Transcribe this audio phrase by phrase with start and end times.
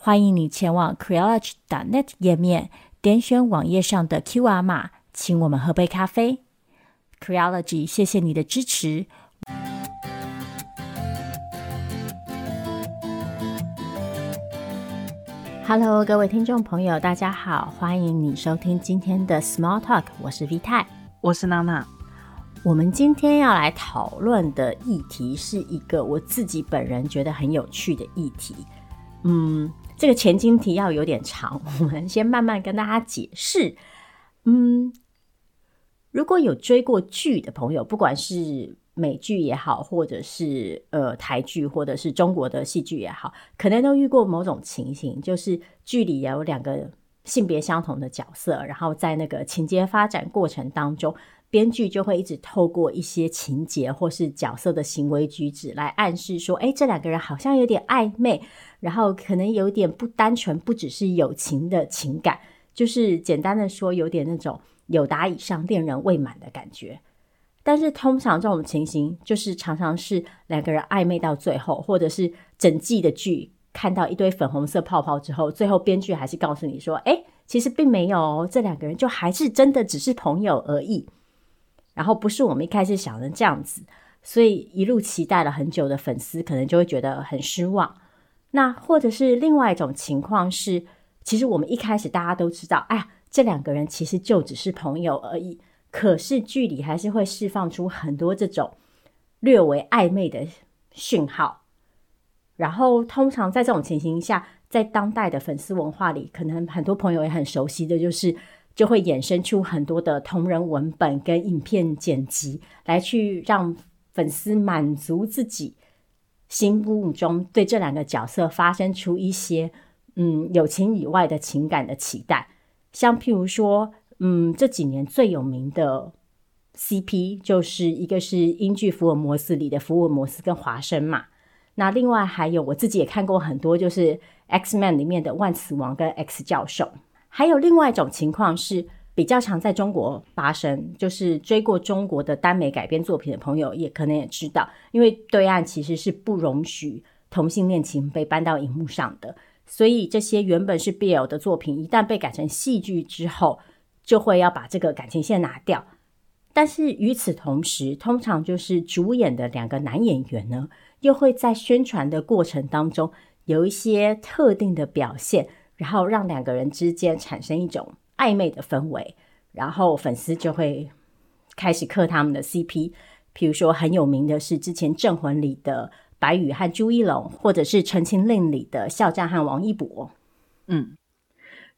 [0.00, 2.70] 欢迎你前往 Creology.net 页面，
[3.02, 6.44] 点选网页上的 QR 码，请我们喝杯咖啡。
[7.20, 9.06] Creology，谢谢你的支持。
[15.66, 20.86] Hello，各位听众朋友，大家好，欢迎你收听今天的 Small Talk，我是 V 太，
[21.20, 21.84] 我是娜娜。
[22.62, 28.54] 我们今天要来讨论的议题是一个我自己本人觉得很有趣的议题。
[29.24, 33.76] 嗯，这个前情提要有点长， 我们先慢慢跟大家解释。
[34.44, 34.92] 嗯，
[36.12, 46.88] 如果有追过剧的朋友，不管是美剧也好，或者是呃台剧，或者是中国的戏剧也好，可能都遇过某种情形，就是剧里有两个
[47.24, 51.14] 性别相同的角色，然后在那个情节发展过程当中。
[51.50, 58.42] 编剧就会一直透过一些情节或是角色的行为举止来暗示说，哎，这两个人好像有点暧昧，
[58.80, 62.38] 然后可能有点不单纯，不只是友情的情感，
[62.72, 67.00] 就是简单的说，有点那种友达以上恋人未满的感觉。
[67.62, 81.06] 但是通常这种情形，就是常常是两个人暧昧到最后，或者是整季的剧看到一堆粉红色泡泡之后，最后编剧还是告诉你说，哎，其实并没有，这两个人就还是真的只是朋友而已。
[81.94, 83.82] 然后不是我们一开始想的这样子，
[84.22, 87.94] 所以一路期待了很久的粉丝可能就会觉得很失望。
[88.50, 90.84] 那或者是另外一种情况是，
[91.22, 95.60] 其实我们一开始大家都知道，哎呀，这两个人其实就只是朋友而已。
[95.90, 98.76] 可是剧里还是会释放出很多这种
[99.40, 100.46] 略为暧昧的
[100.92, 101.62] 讯号。
[102.56, 108.36] 然后通常在这种情形下，在当代的粉丝文化里，可能很多朋友也很熟悉的就是。
[108.74, 113.76] 就会衍生出很多的同人文本跟影片剪辑，来去让
[114.12, 115.74] 粉丝满足自己
[116.48, 119.70] 心目中对这两个角色发生出一些
[120.16, 122.48] 嗯友情以外的情感的期待。
[122.92, 126.12] 像譬如说，嗯，这几年最有名的
[126.74, 131.26] CP 就是一个是英剧《福尔摩斯》里的福尔摩斯跟华生嘛。
[131.74, 136.90] 那另外还有我自己也看过很多，就是 X Man 里面的万磁王跟 X 教授。
[137.28, 138.86] 还有另外一种情况是
[139.18, 149.34] 比较常在中国发生，就是追过中国的耽美改编作品的朋友也可能也知道，因为对岸其实是不容许同性恋情被搬到荧幕上的，
[149.66, 153.58] 所以这些原本是 BL 的作品，一旦被改成戏剧之后，
[154.04, 155.84] 就会要把这个感情线拿掉。
[156.52, 160.68] 但是与此同时，通常就是主演的两个男演员呢，
[161.00, 163.10] 又会在宣传的过程当中
[163.46, 165.48] 有一些特定的表现。
[165.74, 169.16] 然后让两个人之间产生一种暧昧的氛围，
[169.52, 170.90] 然后粉丝就会
[171.56, 172.92] 开始磕他们的 CP。
[173.34, 180.10] 譬如说很有名的是之前《镇魂》里的白宇和朱一龙，或者是《陈情令》里的肖战和王一博。
[180.66, 180.96] 嗯，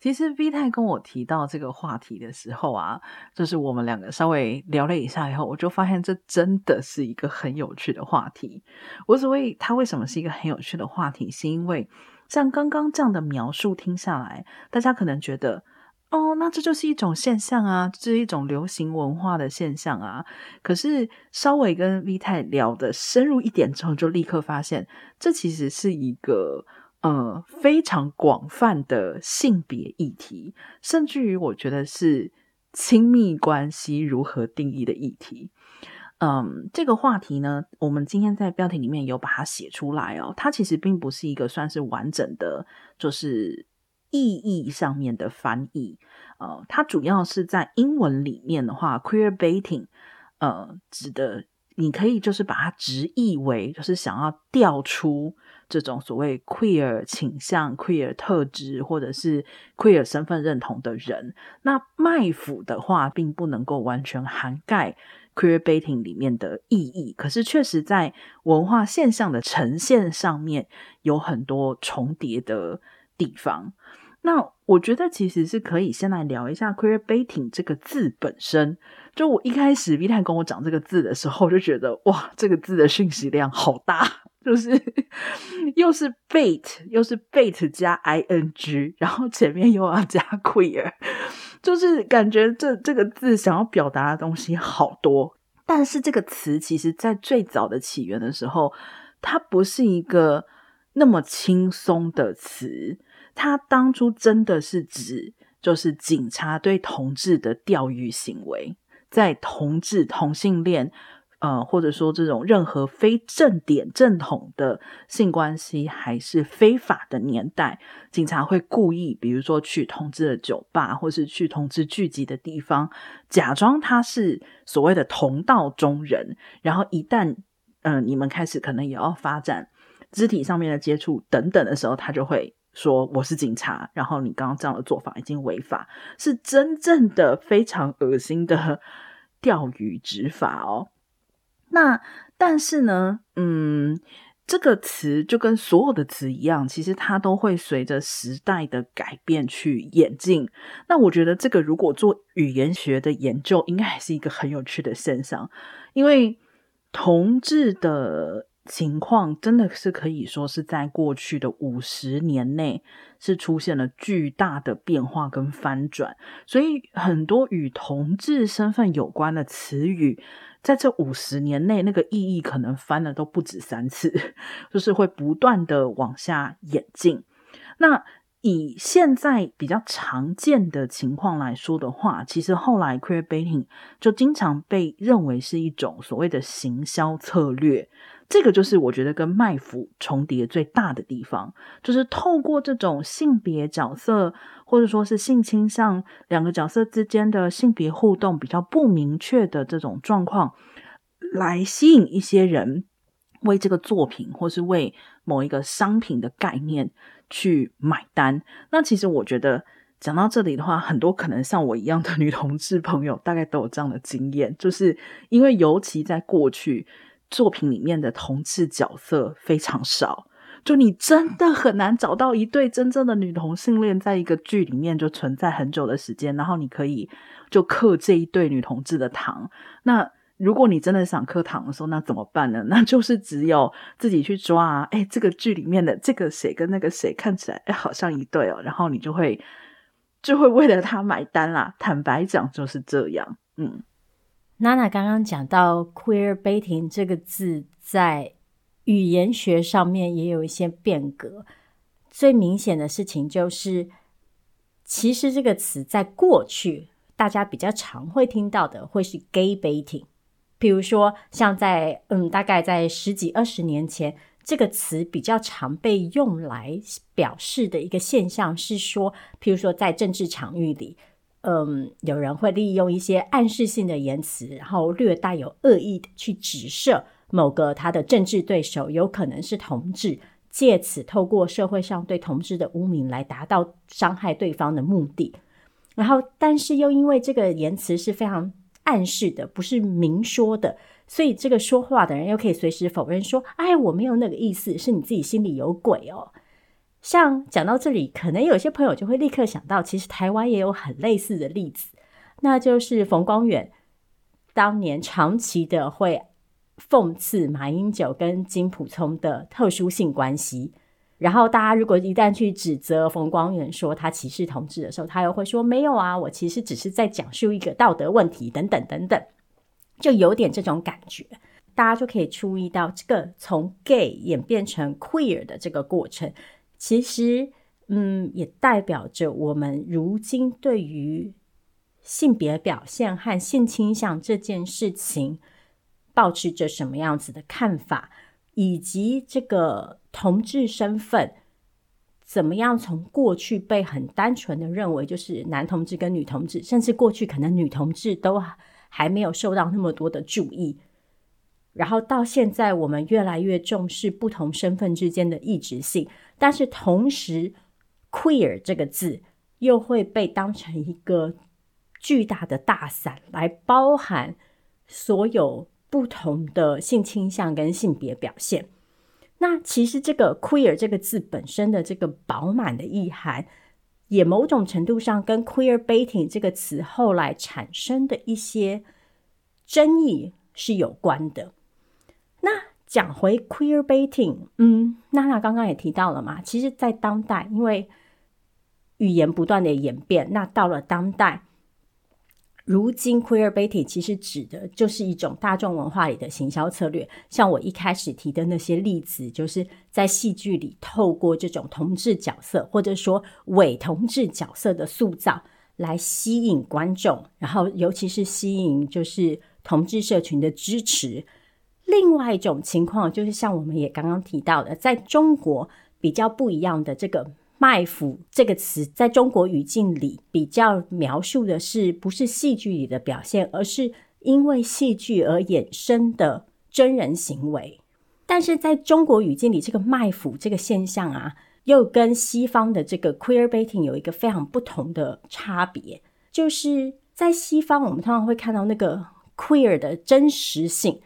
[0.01, 3.01] 其实 V 太跟我提到这个话题的时候啊，
[3.35, 8.63] 就是我们两个稍微聊了一下以后，我就发现这真的是一个很有趣的话题。
[9.07, 11.89] 我所谓它为什么是一个很有趣的话题，是因为。
[12.29, 15.65] 像刚刚这样的描述听下来，大家可能觉得，
[16.11, 20.25] 哦，那这就是一种现象啊，这是一种流行文化的现象啊。
[20.61, 24.89] 可是稍微跟 V 太聊得深入一点之后，就立刻发现，
[25.21, 26.65] 这其实是一个
[27.03, 32.33] 呃非常广泛的性别议题，甚至于我觉得是
[32.73, 35.51] 亲密关系如何定义的议题。
[36.19, 40.35] 嗯，这个话题呢，我们今天在标题里面有把它写出来哦。
[40.37, 42.67] 它其实并不是一个算是完整的，
[42.99, 43.65] 就是
[44.11, 45.99] 意义上面的翻译。
[46.39, 49.87] 呃，它主要是在英文里面的话，queer baiting，
[50.39, 51.45] 呃，指的
[51.77, 55.35] 你可以就是把它直译为，就是想要调出
[55.69, 59.45] 这种所谓 queer 倾向、queer 特质或者是
[59.77, 61.35] queer 身份认同的人。
[61.63, 64.97] 那卖腐的话，并不能够完全涵盖。
[65.33, 70.67] queer baiting 里面的意义，可是确实在文化现象的呈现上面
[71.03, 72.81] 有很多重叠的
[73.17, 73.73] 地方。
[74.23, 78.77] 那我觉得其实是可以先来聊一下 “queerbaiting” 这个字本身。
[79.15, 84.07] 就我一开始 V 太跟我讲这个字的时候，就觉得哇，这个字的讯息量好大，
[84.45, 84.71] 就是
[85.75, 90.93] 又是 bait，又是 bait 加 ing，然后前面又要加 queer，
[91.63, 95.35] 就是感觉这这个字想要表达的东西好多。
[95.67, 98.73] 但是这个词其实在最早的起源的时候，
[99.23, 100.45] 它不是一个
[100.93, 102.99] 那么轻松的词。
[103.35, 108.77] 他当初真的是指，就是警察对同志的钓鱼行为，
[109.11, 110.91] 在同志同性恋，
[111.41, 117.79] 呃，或者说这种任何非正点正统的性关系还是非法的年代，
[118.11, 122.91] 警察会故意，比如说去同志的酒吧，或是去同志聚集的地方，
[123.29, 127.37] 假装他是所谓的同道中人，然后一旦，
[127.83, 129.69] 嗯、你们开始可能也要发展
[130.13, 132.55] 肢体上面的接触等等的时候，他就会。
[132.73, 135.89] 说我是警察，然后你刚刚这样的做法已经违法，
[136.19, 138.81] 是真正的非常恶心的
[139.41, 140.89] 钓鱼执法哦。
[141.71, 142.01] 那
[142.39, 144.01] 但是呢，嗯，
[144.47, 150.49] 这个词就跟所有的词一样，其实它都会随着时代的改变去演进。
[150.89, 155.51] 那我觉得这个如果做语言学的研究，应该还是一个很有趣的现象，
[155.93, 156.39] 因为
[156.93, 158.47] 同志的。
[158.73, 162.85] 情况真的是可以说是在过去的五十年内
[163.19, 170.23] 是出现了巨大的变化跟翻转，所以很多与同志身份有关的词语，
[170.63, 174.15] 在这五十年内那个意义可能翻了都不止三次，
[174.73, 177.25] 就是会不断的往下演进。
[177.79, 178.05] 那
[178.43, 183.67] 以现在比较常见的情况来说的话，其实后来 queerbaiting
[183.99, 187.91] 就经常被认为是一种所谓的行销策略。
[188.31, 194.33] 这个就是我觉得跟卖腐重叠最大的地方，就是透过这种性别角色
[194.65, 200.55] 或者说是性倾向两个角色之间的性别互动比较不明确的这种状况，
[201.35, 202.87] 来吸引一些人
[203.43, 204.95] 为这个作品或是为
[205.25, 206.91] 某一个商品的概念。
[207.33, 208.43] 去买单。
[208.73, 209.65] 那其实我觉得
[210.01, 214.99] 讲到这里的话，很多可能像我一样的女同志朋友，大概都有这样的经验，就是
[215.29, 216.89] 因为尤其在过去
[217.31, 220.27] 作品里面的同志角色非常少，
[220.65, 227.09] 就你真的很难找到一对真正的女同性恋，在一个剧里面就存在很久的时间，然后你可以
[227.51, 229.51] 就刻这一对女同志的糖。
[229.85, 232.65] 那如果你真的想嗑糖的时候，那怎么办呢？
[232.69, 234.89] 那就是只有自己去抓啊！
[234.91, 239.39] 哎，这个剧里面的这个谁跟那个谁看起来哎好像一对哦，然后你就会
[240.23, 241.75] 就会为了他买单啦。
[241.79, 243.37] 坦白讲就是这样。
[243.59, 243.83] 嗯，
[244.63, 248.35] 娜娜刚刚讲到 “queerbaiting” 这个字在
[248.85, 251.47] 语言学上面也有一些变革。
[252.11, 253.89] 最明显的事情就是，
[254.85, 260.05] 其实这个词在过去大家比较常会听到的会是 “gay baiting”。
[260.59, 264.15] 比如说，像在嗯，大概在十几二十年前，
[264.45, 266.79] 这个词比较常被用来
[267.15, 270.99] 表示的一个现象是说，譬如说在政治场域里，
[271.43, 280.19] 嗯，有人会利用一些暗示性的言辞，然后略带有恶意的去指涉某个他的政治对手有可能是同志，
[280.51, 285.35] 借此透过社会上对同志的污名来达到伤害对方的目的。
[285.95, 288.53] 然后，但是又因为这个言辞是非常。
[288.85, 290.77] 暗示的不是明说的，
[291.07, 296.33] 所以这个说话的人又可以随时否认说：“哎，我没有那个意思，是你自己心里有鬼哦。”
[297.03, 301.89] 像讲到这里，可能有些朋友就会立刻想到，其实台湾也有很类似的例子，
[302.41, 303.73] 那就是冯光远
[304.53, 306.21] 当年长期的会
[306.89, 310.73] 讽刺马英九跟金溥聪的特殊性关系。
[311.19, 319.23] 然后大家如果一旦去指责冯光远说他歧视同志的时候，他又会说没有啊，我其实只是在讲述一个道德问题等等等等，
[319.99, 321.27] 就有点这种感觉。
[321.75, 326.33] 大家就可以注意到这个从 gay 演变成 queer 的这个过程，
[326.81, 327.53] 其实
[327.87, 331.33] 嗯，也代表着我们如今对于
[332.01, 335.39] 性别表现和性倾向这件事情，
[336.13, 338.11] 抱持着什么样子的看法。
[338.55, 341.33] 以及这个同志身份
[342.25, 342.77] 怎么样？
[342.77, 348.43] 从过去被很单纯的认为就是男同志跟女同志，甚至过去可能女同志都
[348.89, 350.77] 还没有受到那么多的注意，
[351.73, 356.07] 然后到现在我们越来越重视不同身份之间的异质性，
[356.41, 357.53] 但是同时
[358.11, 359.21] “queer” 这个字
[359.61, 361.37] 又会被当成一个
[362.01, 364.35] 巨大的大伞来包含
[364.89, 365.69] 所有。
[365.93, 368.69] 不同的性倾向跟性别表现，
[369.39, 373.45] 那其实这个 queer 这个字本身的这个饱满的意涵，
[374.07, 378.85] 也某种程度上跟 queer baiting 这个词后来产生的一些
[379.67, 381.55] 争议是有关的。
[382.43, 382.51] 那
[382.91, 387.89] 讲回 queer baiting，嗯，娜娜刚刚也提到了嘛，其实，在当代，因为
[388.97, 391.45] 语言不断的演变，那到了当代。
[392.65, 397.09] 如今，queer baiting 其实指的就是一种大众文化里的行销策略。
[397.29, 405.41] 像我一开始提的那些例子，就是在戏剧里透过这种同志角色，或者说伪同志角色的塑造，
[405.77, 411.25] 来吸引观众，然后尤其是吸引就是同志社群的支持。
[411.91, 415.69] 另外一种情况，就是像我们也刚刚提到的，在中国
[416.01, 417.33] 比较不一样的这个。
[417.63, 427.79] 卖腐这个词在中国语境里比较描述的是不是戏剧里的表现，而是因为戏剧而衍生的真人行为。
[428.25, 436.01] 但是在中国语境里，这个卖腐这个现象啊，又跟西方的这个 queer baiting 有一个非常不同的差别。
[436.33, 439.05] 就是在西方，我们通常会看到那个
[439.37, 440.99] queer 的真实性，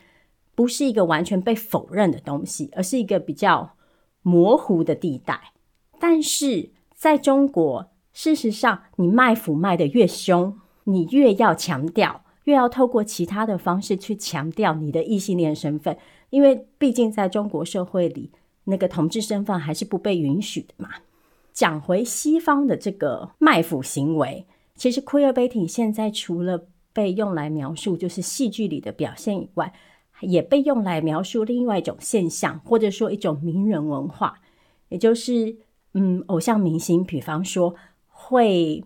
[0.54, 3.76] 不是一个完全被否认的东西，而是一个比较
[4.22, 5.52] 模糊的地带。
[5.98, 15.96] 但是在中国，事实上，你卖腐卖得越凶，你越要强调，越要透过其他的方式去强调你的异性恋身份，
[16.30, 18.30] 因为毕竟在中国社会里，
[18.64, 20.90] 那个同志身份还是不被允许的嘛。
[21.52, 29.72] 讲回西方的这个卖腐行为，其实 queer baiting 现在除了被用来描述就是戏剧里的表现以外，
[30.20, 34.40] 也被用来描述另外一种现象，或者说一种名人文化，
[34.88, 35.56] 也就是。
[35.96, 37.72] 嗯，偶像明星，比方说
[38.08, 38.82] 会，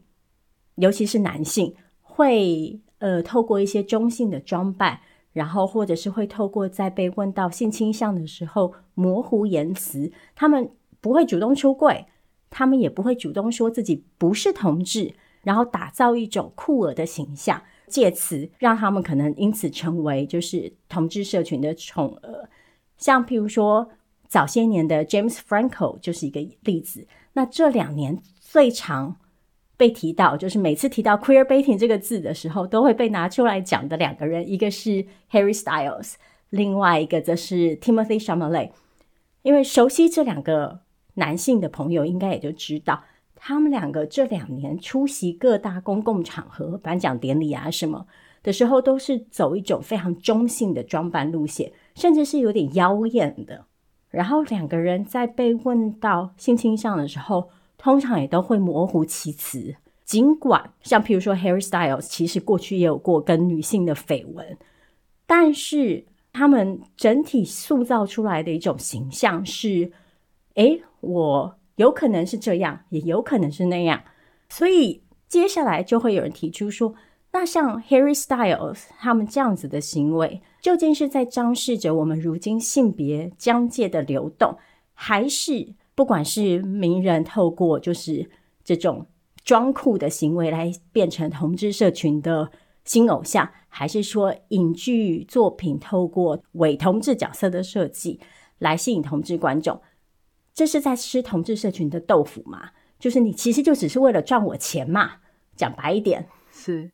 [0.75, 5.01] 尤其是男性，会呃透过一些中性的装扮，
[5.33, 10.71] 然后或者是会透过在被问到性倾向的时候模糊言辞，他们
[11.01, 12.05] 不会主动出柜，
[12.51, 22.49] 他们也不会主动说自己不是同志，然后打造一种酷儿的形象，借此让他们可能因此成为就是同志社群的宠儿，
[22.97, 23.91] 像譬如说。
[24.31, 27.07] 早些年的 James Franco 就是一个例子。
[27.33, 29.17] 那这两年最常
[29.75, 36.17] 被提到，就是每次提到 queer baiting 这个字的时候，都会被拿出来讲的两个人，一个是 Harry Styles，
[36.51, 38.73] 另外一个则是 Timothée Chalamet。
[39.41, 40.81] 因为熟悉这两个
[41.15, 43.03] 男性的朋友，应该也就知道，
[43.41, 48.07] 他们两个这两年出席各大公共场合、颁奖典礼啊什么
[48.43, 53.65] 的时候，都是走一种非常中性的装扮路线，甚至是有点妖艳的。
[54.11, 59.77] 然后两个人在被问到性倾向的时候，通常也都会模糊其词。
[60.05, 64.57] 尽管像譬如说 Harry Styles，其实过去也有过跟女性的绯闻，
[65.27, 69.93] 但是他们整体塑造出来的一种形象是：
[70.55, 74.03] 诶，我有可能是这样，也有可能是那样。
[74.49, 76.95] 所以接下来就会有人提出说。
[77.31, 84.57] 那像 Harry Styles 他们这样子的行为，究竟是在彰示着我们如今性别疆界的流动，
[84.95, 88.31] 还是不管是名人透过就是
[88.65, 89.07] 这种
[89.45, 92.51] 装酷的行为来变成同志社群的
[92.87, 98.19] 新偶像，还是说影剧作品透过伪同志角色的设计
[98.59, 99.79] 来吸引同志观众？
[100.59, 102.71] 这是在吃同志社群的豆腐吗？
[102.99, 105.19] 就是你其实就只是为了赚我钱嘛？
[105.55, 106.91] 讲白一点是。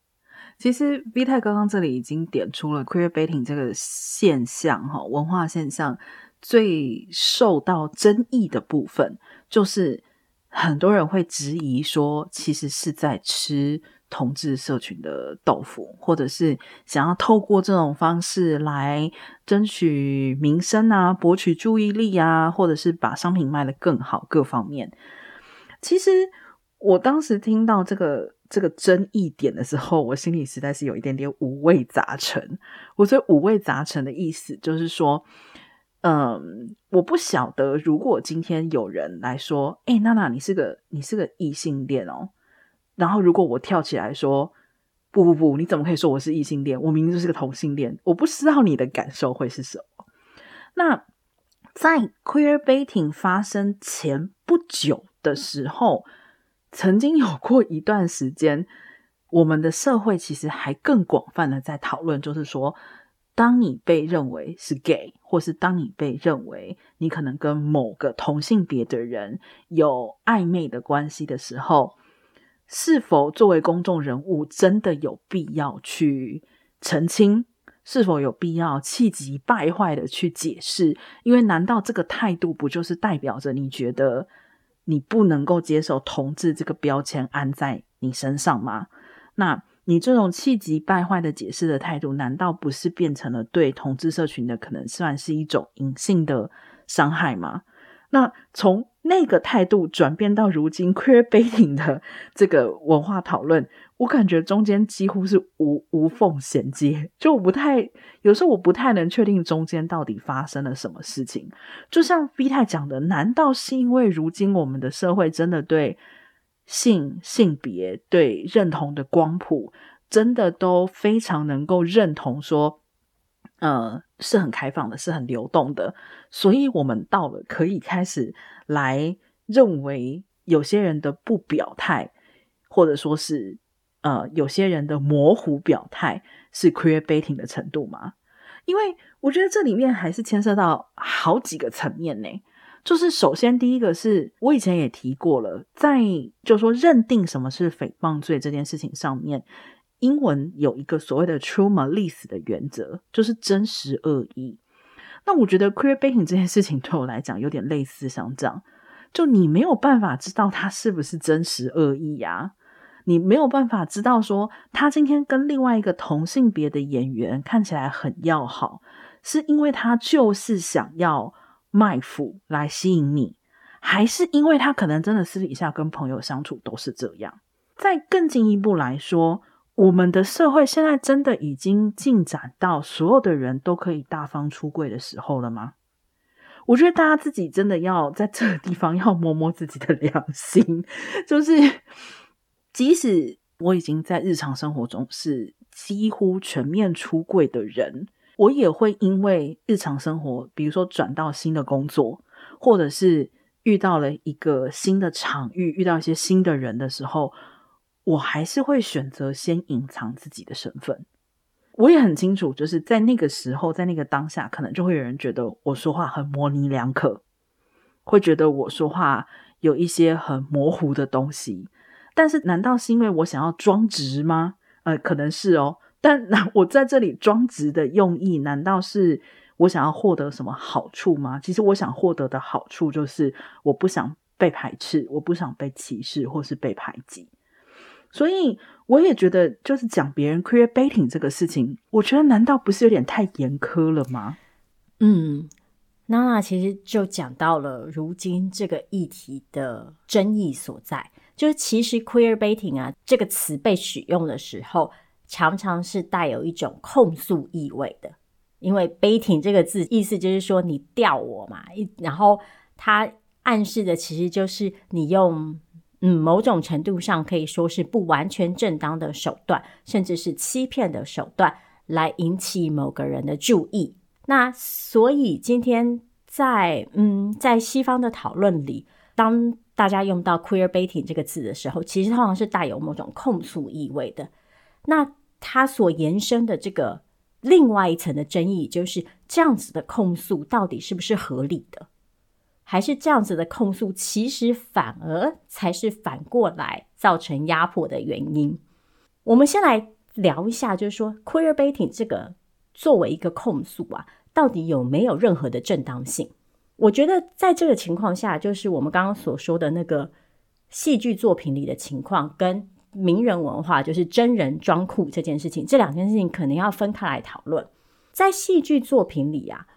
[0.59, 5.99] 其实 V 太刚刚这里已经点出了 queer bating 这个现象哈，文化现象
[6.43, 9.17] 最受到争议的部分，
[9.49, 10.05] 就是
[10.49, 13.81] 很多人会质疑说，其实是在吃
[14.15, 16.57] 同志社群的豆腐，或者是
[16.87, 19.11] 想要透过这种方式来
[19.45, 24.93] 争取名声啊，博取注意力啊，或者是把商品卖得更好，各方面。
[25.83, 26.11] 其实
[26.79, 28.33] 我当时听到这个。
[28.51, 32.57] 这个争议点的时候，我心里实在是有一点点五味杂陈。
[32.95, 35.25] 我这五味杂陈的意思就是说，
[36.03, 42.29] 嗯，我不晓得，如果今天有人来说，哎，娜娜，你是个你是个异性恋哦，
[42.95, 44.53] 然后如果我跳起来说，
[45.11, 46.81] 不不不，你怎么可以说我是异性恋？
[46.81, 50.07] 我明明就是个同性恋，我不知道你的感受会是什么。
[50.75, 51.05] 那
[51.73, 56.05] 在 queer baiting 发生前不久的时候。
[56.77, 58.67] 曾经有过一段时间，
[59.31, 62.75] 我们的社会其实还更广泛的在讨论，就是说，
[63.37, 71.95] 当你被认为是 gay，或是当你被认为你可能跟某个同性别的人有暧昧的关系的时候，
[72.67, 76.43] 是否作为公众人物真的有必要去
[76.81, 77.45] 澄清？
[77.85, 80.97] 是否有必要气急败坏的去解释？
[81.23, 84.27] 因为难道这个态度不就是代表着你觉得？
[84.87, 88.89] 你不能够接受同志这个标签安在你身上吗？
[89.37, 96.51] 那你这种气急败坏的解释的态度，难道不是变成了对同志社群的可能算是一种隐性的
[96.87, 97.63] 伤害吗？
[98.11, 102.01] 那从那个态度转变到如今 queerbaiting 的
[102.35, 103.69] 这个文化讨论，
[103.99, 107.91] 我感觉中间几乎是无无缝衔接，就我不太
[108.23, 111.51] 有时候我不太能确定中间到底发生了什么事情。
[111.91, 115.99] 就像 V 太讲的，难道是因为如今我们的社会真的对
[116.65, 119.73] 性性别对认同的光谱
[120.09, 122.81] 真的都非常能够认同说？
[123.65, 125.95] 呃，是很开放的，是很流动的，
[126.31, 128.35] 所以我们到了可以开始
[128.67, 129.17] 来
[129.47, 132.13] 认为有些人的不表态，
[132.69, 133.57] 或者说是
[134.03, 138.13] 呃有些人的模糊表态是 queerbating 的程度吗？
[138.67, 142.29] 因为我觉得这里面还是牵涉到好几个层面呢。
[142.85, 146.01] 就是首先第一个是我以前也提过了，在
[146.43, 149.43] 就说认定什么是诽谤罪这件事情上面。
[150.05, 154.59] 英文有一个所谓的 true malice 的原则，就是真实恶意。
[155.25, 158.63] 那我觉得 queerbaiting 这件事情对我来讲有点类似像这样，
[159.15, 162.53] 就你没有办法知道他是不是真实恶意呀、
[163.05, 168.83] 你没有办法知道说他今天跟另外一个同性别的演员看起来很要好，
[169.23, 171.33] 是因为他就是想要
[171.71, 173.37] 卖腐来吸引你，
[173.81, 177.41] 还是因为他可能真的私底下跟朋友相处都是这样？
[177.77, 179.41] 再更进一步来说。
[179.77, 185.73] 我们的社会现在真的已经进展到所有的人都可以大方出柜的时候了吗？
[186.67, 190.85] 我觉得大家自己真的要在这个地方要摸摸自己的良心，
[191.27, 191.53] 就是
[192.73, 202.23] 即使我已经在日常生活中是几乎全面出柜的人，我也会因为日常生活，比如说转到新的工作，
[202.61, 203.31] 或者是
[203.65, 207.33] 遇到了一个新的场域，遇到一些新的人的时候。
[208.05, 211.05] 我还是会选择先隐藏自己的身份。
[211.73, 217.23] 我也很清楚，就是在那个时候，在那个当下，可能就会有人觉得我说话很模棱两可，
[218.05, 219.27] 会觉得我说话
[219.61, 221.67] 有一些很模糊的东西。
[222.15, 224.55] 但是，难道是因为我想要装直吗？
[224.85, 225.79] 呃，可能是哦。
[226.01, 229.21] 但那我在这里装直的用意，难道是
[229.57, 231.41] 我想要获得什么好处吗？
[231.43, 237.29] 其实，我想获得的好处就是我不想被排斥，我不想被歧视，或是被排挤。
[238.15, 244.39] 所以我也觉得，就是讲别人 queerbaiting 这个事情，我觉得难道不是有点太严苛了吗？
[245.01, 245.49] 嗯，
[246.07, 254.93] 娜娜其实就讲到了如今这个议题的争议所在，就是其实 queerbaiting 啊这个词被使用的时候，
[255.27, 258.13] 常常是带有一种控诉意味的，
[258.61, 261.65] 因为 baiting 这个字意思就是说你钓我嘛，
[261.99, 262.39] 然后
[262.77, 263.11] 它
[263.43, 265.59] 暗示的其实就是你用。
[266.07, 271.55] 嗯，某种程度上可以说是不完全正当的手段，甚至是欺骗的手段，
[271.87, 273.95] 来引起某个人的注意。
[274.27, 284.29] 那所以今天在嗯，在西方的讨论里，当大家用到 queerbaiting 这个字的时候，其实通常是带有某种控诉意味的。
[284.85, 287.01] 那它所延伸的这个
[287.41, 291.89] 另外一层的争议，就是这样子的控诉到底是不是合理的？
[292.75, 298.59] 还是这样子的控诉，其实反而才是反过来造成压迫的原因。
[299.23, 302.35] 我们先来聊一下，就是说 queerbaiting 这个
[302.75, 306.29] 作为一个控诉啊，到底有没有任何的正当性？
[306.75, 310.11] 我觉得在这个情况下，就是我们刚刚所说的那个
[310.69, 317.65] 戏剧作品里的情况，跟名人文化，就是真人装酷这件事情，这两件事情可能要分开来讨论。
[318.11, 319.69] 在戏剧作品里啊。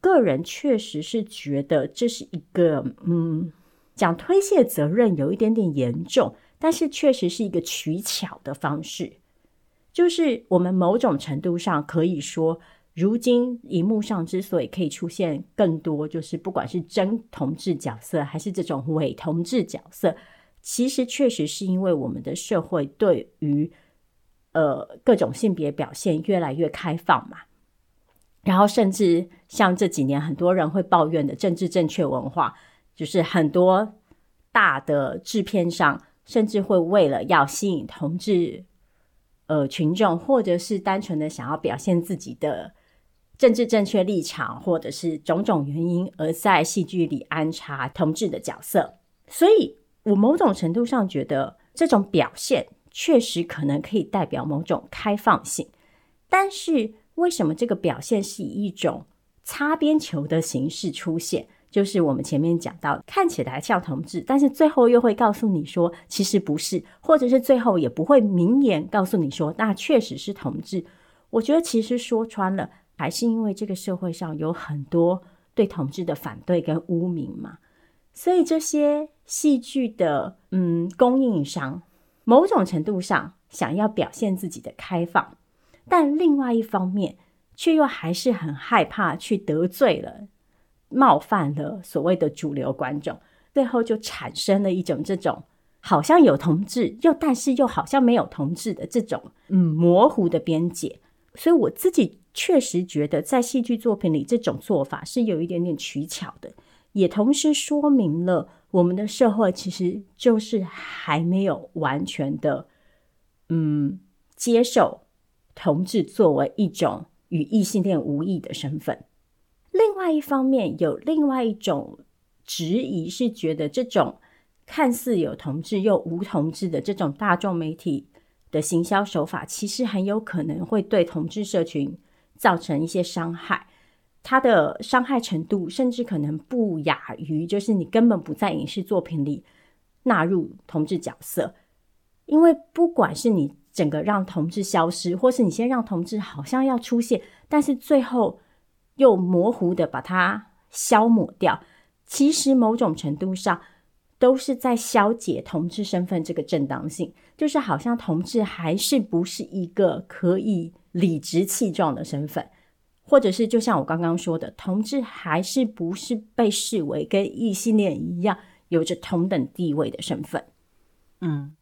[0.00, 3.52] 个人确实是觉得这是一个，嗯，
[3.94, 9.12] 讲推卸责任有一点点严重，但是确实是一个取巧的方式。
[9.92, 12.58] 就是我们某种程度上可以说，
[12.94, 20.14] 如今荧幕上之所以可以出现更多，就是不管是真同志角色还是这种伪同志角色，
[20.62, 23.70] 其实确实是因为我们的社会对于
[24.52, 27.38] 呃各种性别表现越来越开放嘛。
[28.42, 32.54] 然后，甚至像这几年很多人会抱怨的政治正确文化，
[32.94, 33.96] 就是很多
[34.50, 38.64] 大的制片上，甚至会为了要吸引同志
[39.46, 42.72] 呃群众，或者是单纯的想要表现自己的
[43.36, 48.94] 政治正确立场，或者是种种原因，而在戏剧里安插同志的角色。
[49.28, 55.68] 所以我某种程度上觉得，这种表现确实可能可以代表某种开放性，
[56.30, 56.94] 但是。
[57.20, 59.06] 为什么这个表现是以一种
[59.44, 61.46] 擦边球的形式出现？
[61.70, 70.84] 就是我们前面讲到，看起来像同志，但是最后又会告诉你说其实不是，或者是最后也不会明言告诉你说那确实是同志。
[71.30, 75.22] 我觉得其实说穿了，还是因为这个社会上有很多
[75.54, 77.58] 对同志的反对跟污名嘛，
[78.12, 81.82] 所以这些戏剧的嗯供应商，
[82.24, 85.36] 某种程度上想要表现自己的开放，
[85.90, 87.18] 但另外一方面
[87.54, 90.28] 却又还是很害怕去得罪了。
[90.92, 93.20] 冒犯了所谓的主流观众，
[93.54, 95.44] 最后就产生了一种这种
[95.78, 100.98] 好像有同志，又但是又好像没有同志的这种嗯模糊的边界。
[101.36, 106.52] 所以我自己确实觉得，在戏剧作品里这种做法是有一点点取巧的，
[106.92, 112.66] 也同时说明了我们的社会其实就是还没有完全的
[113.48, 114.00] 嗯
[114.34, 115.02] 接受
[115.62, 119.04] 同志作为一种与异性恋无异的身份。
[119.72, 121.98] 另外一方面，有另外一种
[122.46, 124.16] 质疑，是觉得这种
[124.64, 128.06] 看似有同志又无同志的这种大众媒体
[128.50, 131.94] 的行销手法，其实很有可能会对同志社群
[132.38, 133.66] 造成一些伤害。
[134.22, 139.44] 它的伤害程度甚至可能不亚于，就是你根本不在影视作品里
[140.04, 141.54] 纳入同志角色，
[142.24, 148.40] 因为不管是你整个让同志消失，或是你先让同志好像要出现，但是最后。
[148.96, 151.58] 又模糊的把它消抹掉，
[152.04, 153.58] 其实某种程度上
[154.18, 162.46] 都是在消解同志身份这个正当性，就是好像同志还是不是一个可以理直气壮的身份，
[163.00, 168.36] 或者是就像我刚刚说的，同志还是不是被视为跟异性恋一样
[168.68, 170.44] 有着同等地位的身份。
[171.22, 171.56] 嗯，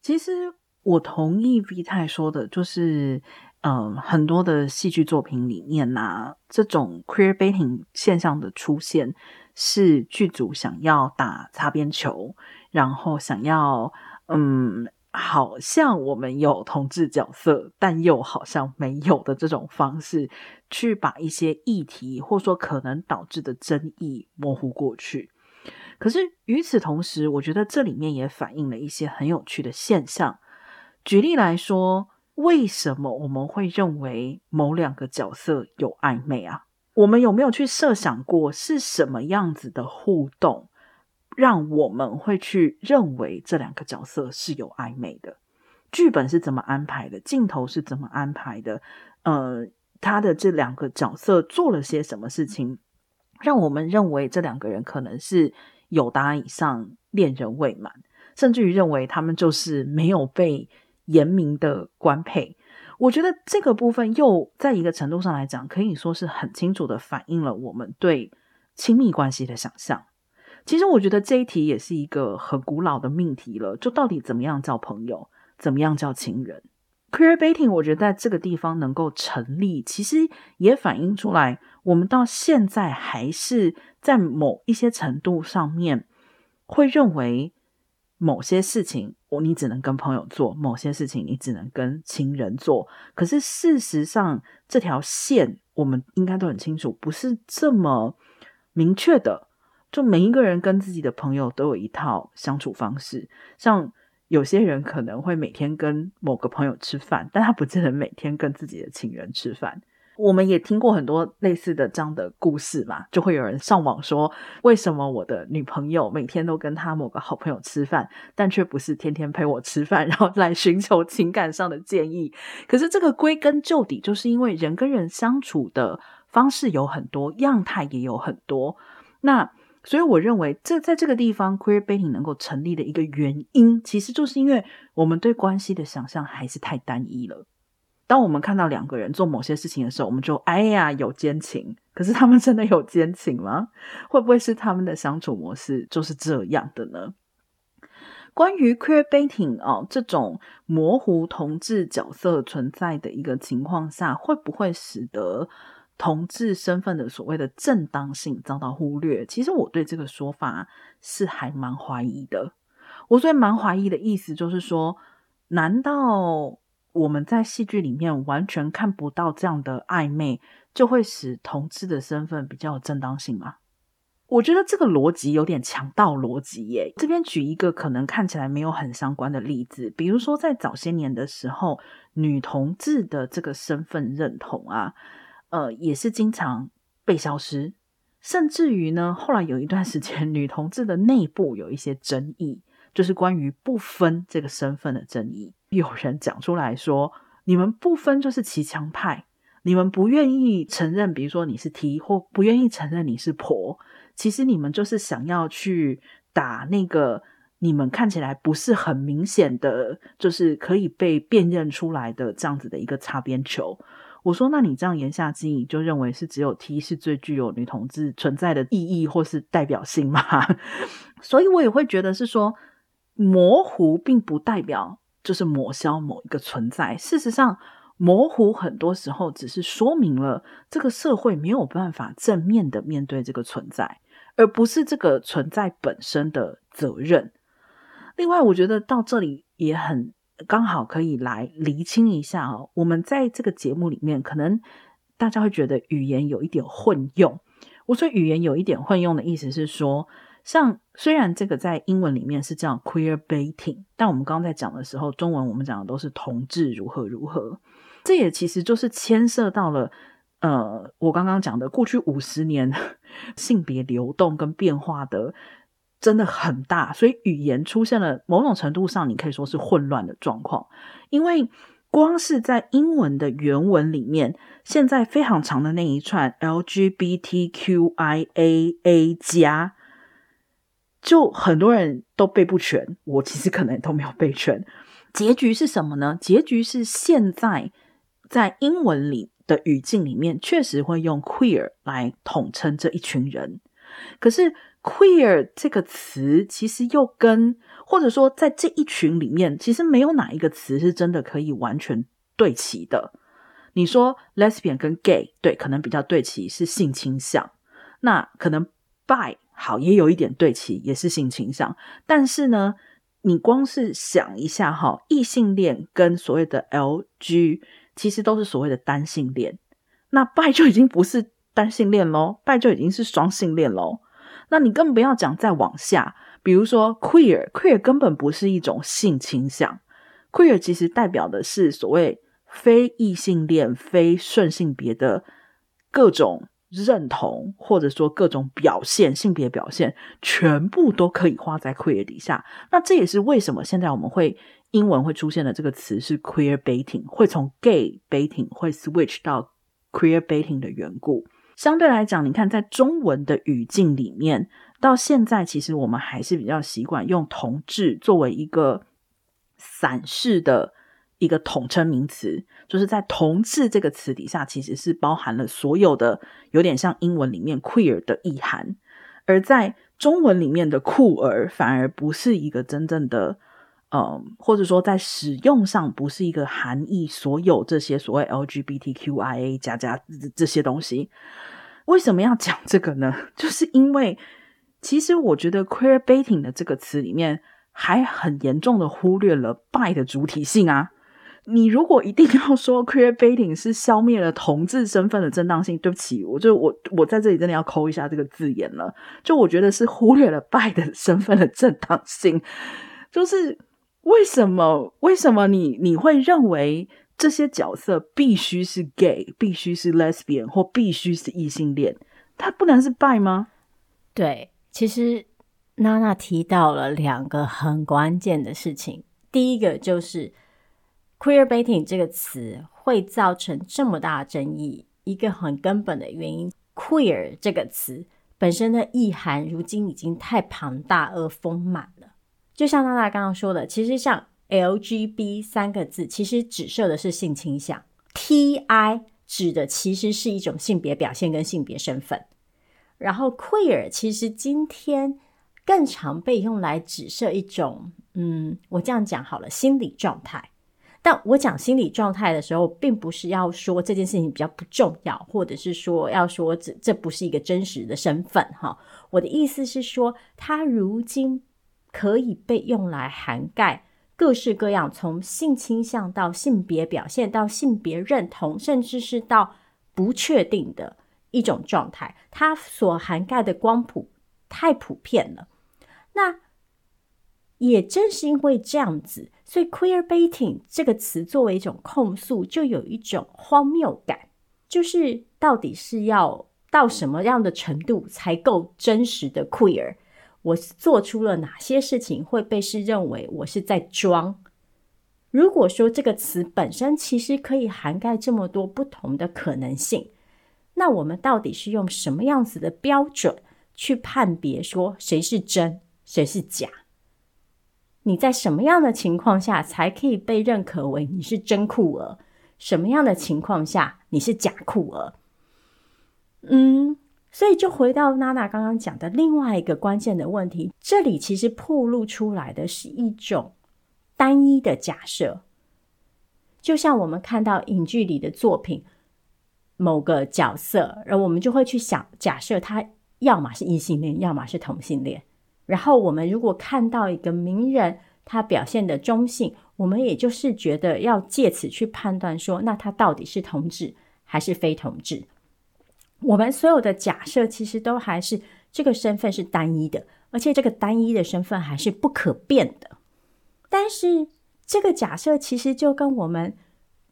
[0.00, 0.54] 其实
[0.88, 3.22] 我同意 V 太说的，就是。
[3.62, 9.16] 嗯，很多的戏剧作品里面呐、啊，这种 queer baiting 现象的出现，
[9.52, 12.36] 是剧组想要打擦边球，
[12.70, 13.92] 然后想要
[14.28, 20.30] 嗯，好像我们有同志角色，但又好像没有的这种方式，
[20.70, 25.32] 去把一些议题或说可能导致的争议模糊过去。
[25.98, 30.38] 可是与此同时，我觉得这里面也反映了一些很有趣的现象。
[31.08, 32.10] 举例来说。
[32.38, 36.66] 为什么我们会认为某两个角色有暧昧啊？
[36.94, 40.68] 我们有没有去设想过是什么样子的互动，
[41.36, 45.38] 让我们会去认为这两个角色是有暧昧的？
[45.90, 47.18] 剧本是怎么安排的？
[47.18, 48.80] 镜头是怎么安排的？
[49.24, 49.66] 呃，
[50.00, 52.78] 他的这两个角色做了些什么事情，
[53.40, 55.52] 让我们认为这两个人可能是
[55.88, 57.92] 有答案以上，恋人未满，
[58.36, 60.68] 甚至于认为他们就是没有被。
[61.08, 62.56] 严明的官配，
[62.98, 68.30] 我觉得这个部分又在一个程度上来讲，可以说是很清楚的反映了我们对
[68.74, 70.04] 亲密关系的想象。
[70.66, 76.62] 其实我觉得这一题也是一个很古老的命题了，就到底怎么样叫朋友，怎么样叫情人
[77.10, 86.06] ？Queer baiting，我觉得在这个地方能够成立，其实也反映出来，我们到现在还是在某一些程度上面
[86.66, 87.54] 会认为。
[88.20, 92.88] 某些事情，我你只能跟朋友做；某些事情，你只能跟情人做。
[93.14, 98.16] 可是事实上，这条线我们应该都很清楚，不是这么
[98.72, 99.48] 明确的。
[99.90, 103.28] 就每一个人跟自己的朋友都有一套相处方式。
[103.56, 103.92] 像
[104.28, 109.80] 有些人可能会每天跟某个朋友吃饭，但他不见得每天跟自己的情人吃饭。
[110.18, 114.30] 我们也听过很多类似的这样的故事嘛，就会有人上网说，
[114.62, 122.34] 为什么我的女朋友每天都跟她某个好朋友吃饭，但却不是天天陪我吃饭，然后来寻求情感上的建议。
[122.66, 128.76] 可是这个归根究底，就是因为人跟人相处的方式有很多，样态也有很多。
[129.20, 129.48] 那
[129.84, 137.46] 所以我认为，这在这个地方，queer baiting 能够成立的一个原因，其实就是因为我们对关系的想象还是太单一了。
[138.08, 141.76] 当我们看到两个人做某些事情的时候，我们就哎呀有奸情。
[141.92, 143.68] 可是他们真的有奸情吗？
[144.08, 147.12] 会不会是他们的相处模式就是这样的呢？
[148.32, 155.48] 关于 queer baiting 啊，这种模糊同志角色存在的一个情况下，会不会使得
[155.98, 159.26] 同志身份的所谓的正当性遭到忽略？
[159.26, 160.68] 其实我对这个说法
[161.02, 162.52] 是还蛮怀疑的。
[163.08, 164.96] 我最蛮怀疑的意思就是说，
[165.48, 166.58] 难道？
[166.98, 170.40] 我们在戏剧里面完全看不到这样的暧昧，
[170.74, 173.56] 就会使同志的身份比较有正当性吗？
[174.26, 176.92] 我觉得这个逻辑有点强盗逻辑耶。
[176.96, 181.80] 这边举一个可能看起来没有很相关的例子，比如说在早些年的时候，
[182.12, 184.92] 女同志的这个身份认同啊，
[185.48, 186.68] 呃，也是经常
[187.06, 187.72] 被消失。
[188.20, 192.60] 甚至于呢，后来有一段时间， 女同志的内部有一些争议，
[192.92, 195.54] 就是关于不分这个身份的争议。
[195.70, 197.12] 有人讲出来说
[197.44, 199.24] ：“你们不分就是骑墙派，
[199.62, 203.78] 你们不愿意承认，比如说你是 T，或不愿意承认你是婆，
[204.14, 206.00] 其实你们就是想要去
[206.32, 207.22] 打那个
[207.58, 213.78] 你们看起来不是很明显的，就是可以被辨认出来的这样子的一个擦边球。”
[214.24, 220.20] 我说：“那你这样言下之意，就认为是只有 T 是最具有女同志存在的意义或是代表性吗？”
[221.22, 222.54] 所以，我也会觉得是说，
[223.14, 226.96] 模糊并不代表就是抹消某一个存在。
[226.96, 227.58] 事实上，
[227.98, 234.00] 模糊很多时候只是说明了这个社会没有办法正面的面对这个存在，
[234.36, 237.32] 而不是这个存在本身的责任。
[238.16, 240.14] 另外，我觉得到这里也很。
[240.46, 244.60] 刚好可以来厘清一下哦，我们在这个节目里面，可能
[245.16, 247.40] 大家会觉得语言有一点混用。
[247.86, 250.06] 我说语言有一点混用的意思是说，
[250.44, 257.60] 像虽然这个在英文里面是叫 queer baiting，但我们刚刚在讲的时候，中文我们讲的都是同志如何如何。
[258.04, 259.90] 这也其实就是牵涉到了，
[260.40, 262.72] 呃，我刚刚讲的过去五十年
[263.36, 265.34] 性别流动跟变化的。
[266.00, 270.68] 真的很大，所以语言出现了某种程度上，你可以说是混乱的状况。
[271.10, 271.50] 因为
[271.90, 279.74] 光是在英文的原文里面，现在非常长的那一串 LGBTQIAA 加，
[281.00, 282.96] 就很多人都背不全。
[283.04, 284.64] 我其实可能都没有背全。
[285.12, 286.18] 结局是什么呢？
[286.20, 287.72] 结局是现在
[288.28, 293.60] 在英文里的语境里面，确实会用 queer 来统称这一群人。
[294.18, 294.54] 可是。
[294.80, 302.04] queer 这个词其实又跟，或者说在这一群里面，其实没有哪一个词是真的可以完全
[302.36, 303.12] 对齐的。
[303.74, 307.50] 你说 lesbian 跟 gay，对，可能比较对齐是性倾向，
[308.00, 308.66] 那可能
[309.06, 311.76] bi 好也有一点对齐，也是性倾向。
[312.06, 312.76] 但是呢，
[313.22, 317.60] 你光是想一下哈，异性恋跟所谓的 LG，
[317.96, 319.58] 其实都是所谓的单性恋，
[320.10, 323.98] 那 bi 就已经不是单性恋喽，bi 就已经是双性恋喽。
[324.50, 329.80] 那你更不要讲再往下，比如说 queer，queer 根本不是一种性倾向
[330.30, 335.24] ，queer 其实代表的是所谓非异性恋、非顺性别的
[335.90, 342.44] 各种认同，或者说各种表现、性别表现，全部都可以画在 queer 底下。
[342.70, 344.36] 那这也是为什么现在我们会
[344.72, 349.52] 英文会出现的这个词是 queer baiting，会从 gay baiting 会 switch 到
[349.92, 351.24] queer baiting 的缘故。
[351.56, 354.48] 相对来讲，你看，在中文的语境里面，
[354.80, 358.82] 到现在其实我们还是比较习惯用同志作为一个
[359.56, 360.72] 散式的
[361.18, 368.76] 一个统称名词，就是在同志这个词底下，其实是包含了所有的有点像英文里面 queer 的意涵，
[369.26, 373.38] 而在中文里面的酷儿反而不是一个真正的。
[373.90, 381.08] 嗯，或者说在使用上不是一个含义，所有这些所谓 LGBTQIA 加加这这些东西，
[381.86, 383.14] 为什么要讲这个呢？
[383.34, 384.18] 就是因为
[384.82, 387.40] 其实我觉得 queer baiting 的这个词里面
[387.72, 390.90] 还很严重的忽略了 bi 的主体性啊。
[391.52, 398.94] 你如果一定要说 queer baiting 是消灭了同志身份的正当性，对不起，我就我我在这里真的要抠一下这个字眼了。
[399.24, 402.40] 就我觉得是忽略了拜的身份的正当性，
[403.10, 403.58] 就是。
[404.02, 404.94] 为什么？
[405.00, 411.94] 为什么你你会认为这些角色必须是 gay，必须是 lesbian，或必须是异性恋？
[412.38, 413.48] 他不能是拜吗？
[414.14, 415.26] 对，其实
[415.74, 419.04] 娜娜提到了两个很关键的事情。
[419.30, 420.32] 第一个就是
[421.18, 428.06] queer baiting 这个词会造成这么大的争议，一个很根本的原因，queer 这个词
[428.38, 432.12] 本身的意涵如今已经太庞大而丰满了。
[432.54, 437.82] 就像娜娜刚刚说的，其实像 LGB 三个字，其实指涉的是性倾向
[438.14, 442.24] ；TI 指的其实是一种性别表现跟性别身份。
[442.96, 445.18] 然后 Queer 其实今天
[445.64, 450.50] 更常被用来指涉一种，嗯，我这样讲好了，心理状态。
[451.08, 458.76] 但我讲心理状态的时候，并不是要说这件事情比较不重要，或者是说要说这这不是一个真实的身份哈。
[459.08, 461.42] 我的意思是说，它如今。
[461.90, 469.54] 可以被用来涵盖各式各样，从性倾向到性别表现，到性别认同，甚至是到
[469.94, 470.98] 不确定的
[471.30, 472.14] 一种状态。
[472.30, 474.10] 它所涵盖的光谱
[474.50, 475.48] 太普遍了。
[476.12, 476.40] 那
[477.56, 484.28] 也正是因为这样子，所以 “queer baiting” 这个词作为一种控诉，就有一种荒谬感，
[484.68, 489.96] 就是到底是要到什么样的程度才够真实的 queer？
[490.42, 494.38] 我做出了哪些事情会被是认为我是在装？
[495.30, 500.10] 如果说这个词本身其实可以涵盖这么多不同的可能性，
[500.74, 503.42] 那我们到底是用什么样子的标准
[503.74, 506.68] 去判别说谁是真，谁是假？
[508.04, 512.18] 你在什么样的情况下才可以被认可为你是真酷儿？
[512.58, 515.14] 什么样的情况下你是假酷儿？
[516.42, 516.96] 嗯，
[517.30, 523.52] 所以就回到娜娜刚刚讲的另外一个关键的问题，这里其实暴露出来的是一种
[524.16, 525.42] 单一的假设，
[526.60, 528.84] 就像我们看到影剧里的作品，
[529.76, 532.84] 某个角色，而我们就会去想，假设他
[533.18, 535.22] 要么是异性恋，要么是同性恋。
[535.68, 545.24] 然后我们如果看到一个名人，他表现的中性，我们也就是觉得要借此去判断说，那他到底是同志还是非同志？
[546.22, 548.40] 我们所有的假设其实都还是
[548.72, 552.96] 这个身份是单一的，而且这个单一的身份还是不可变的。
[553.68, 554.26] 但是
[554.64, 556.56] 这个假设其实就跟我们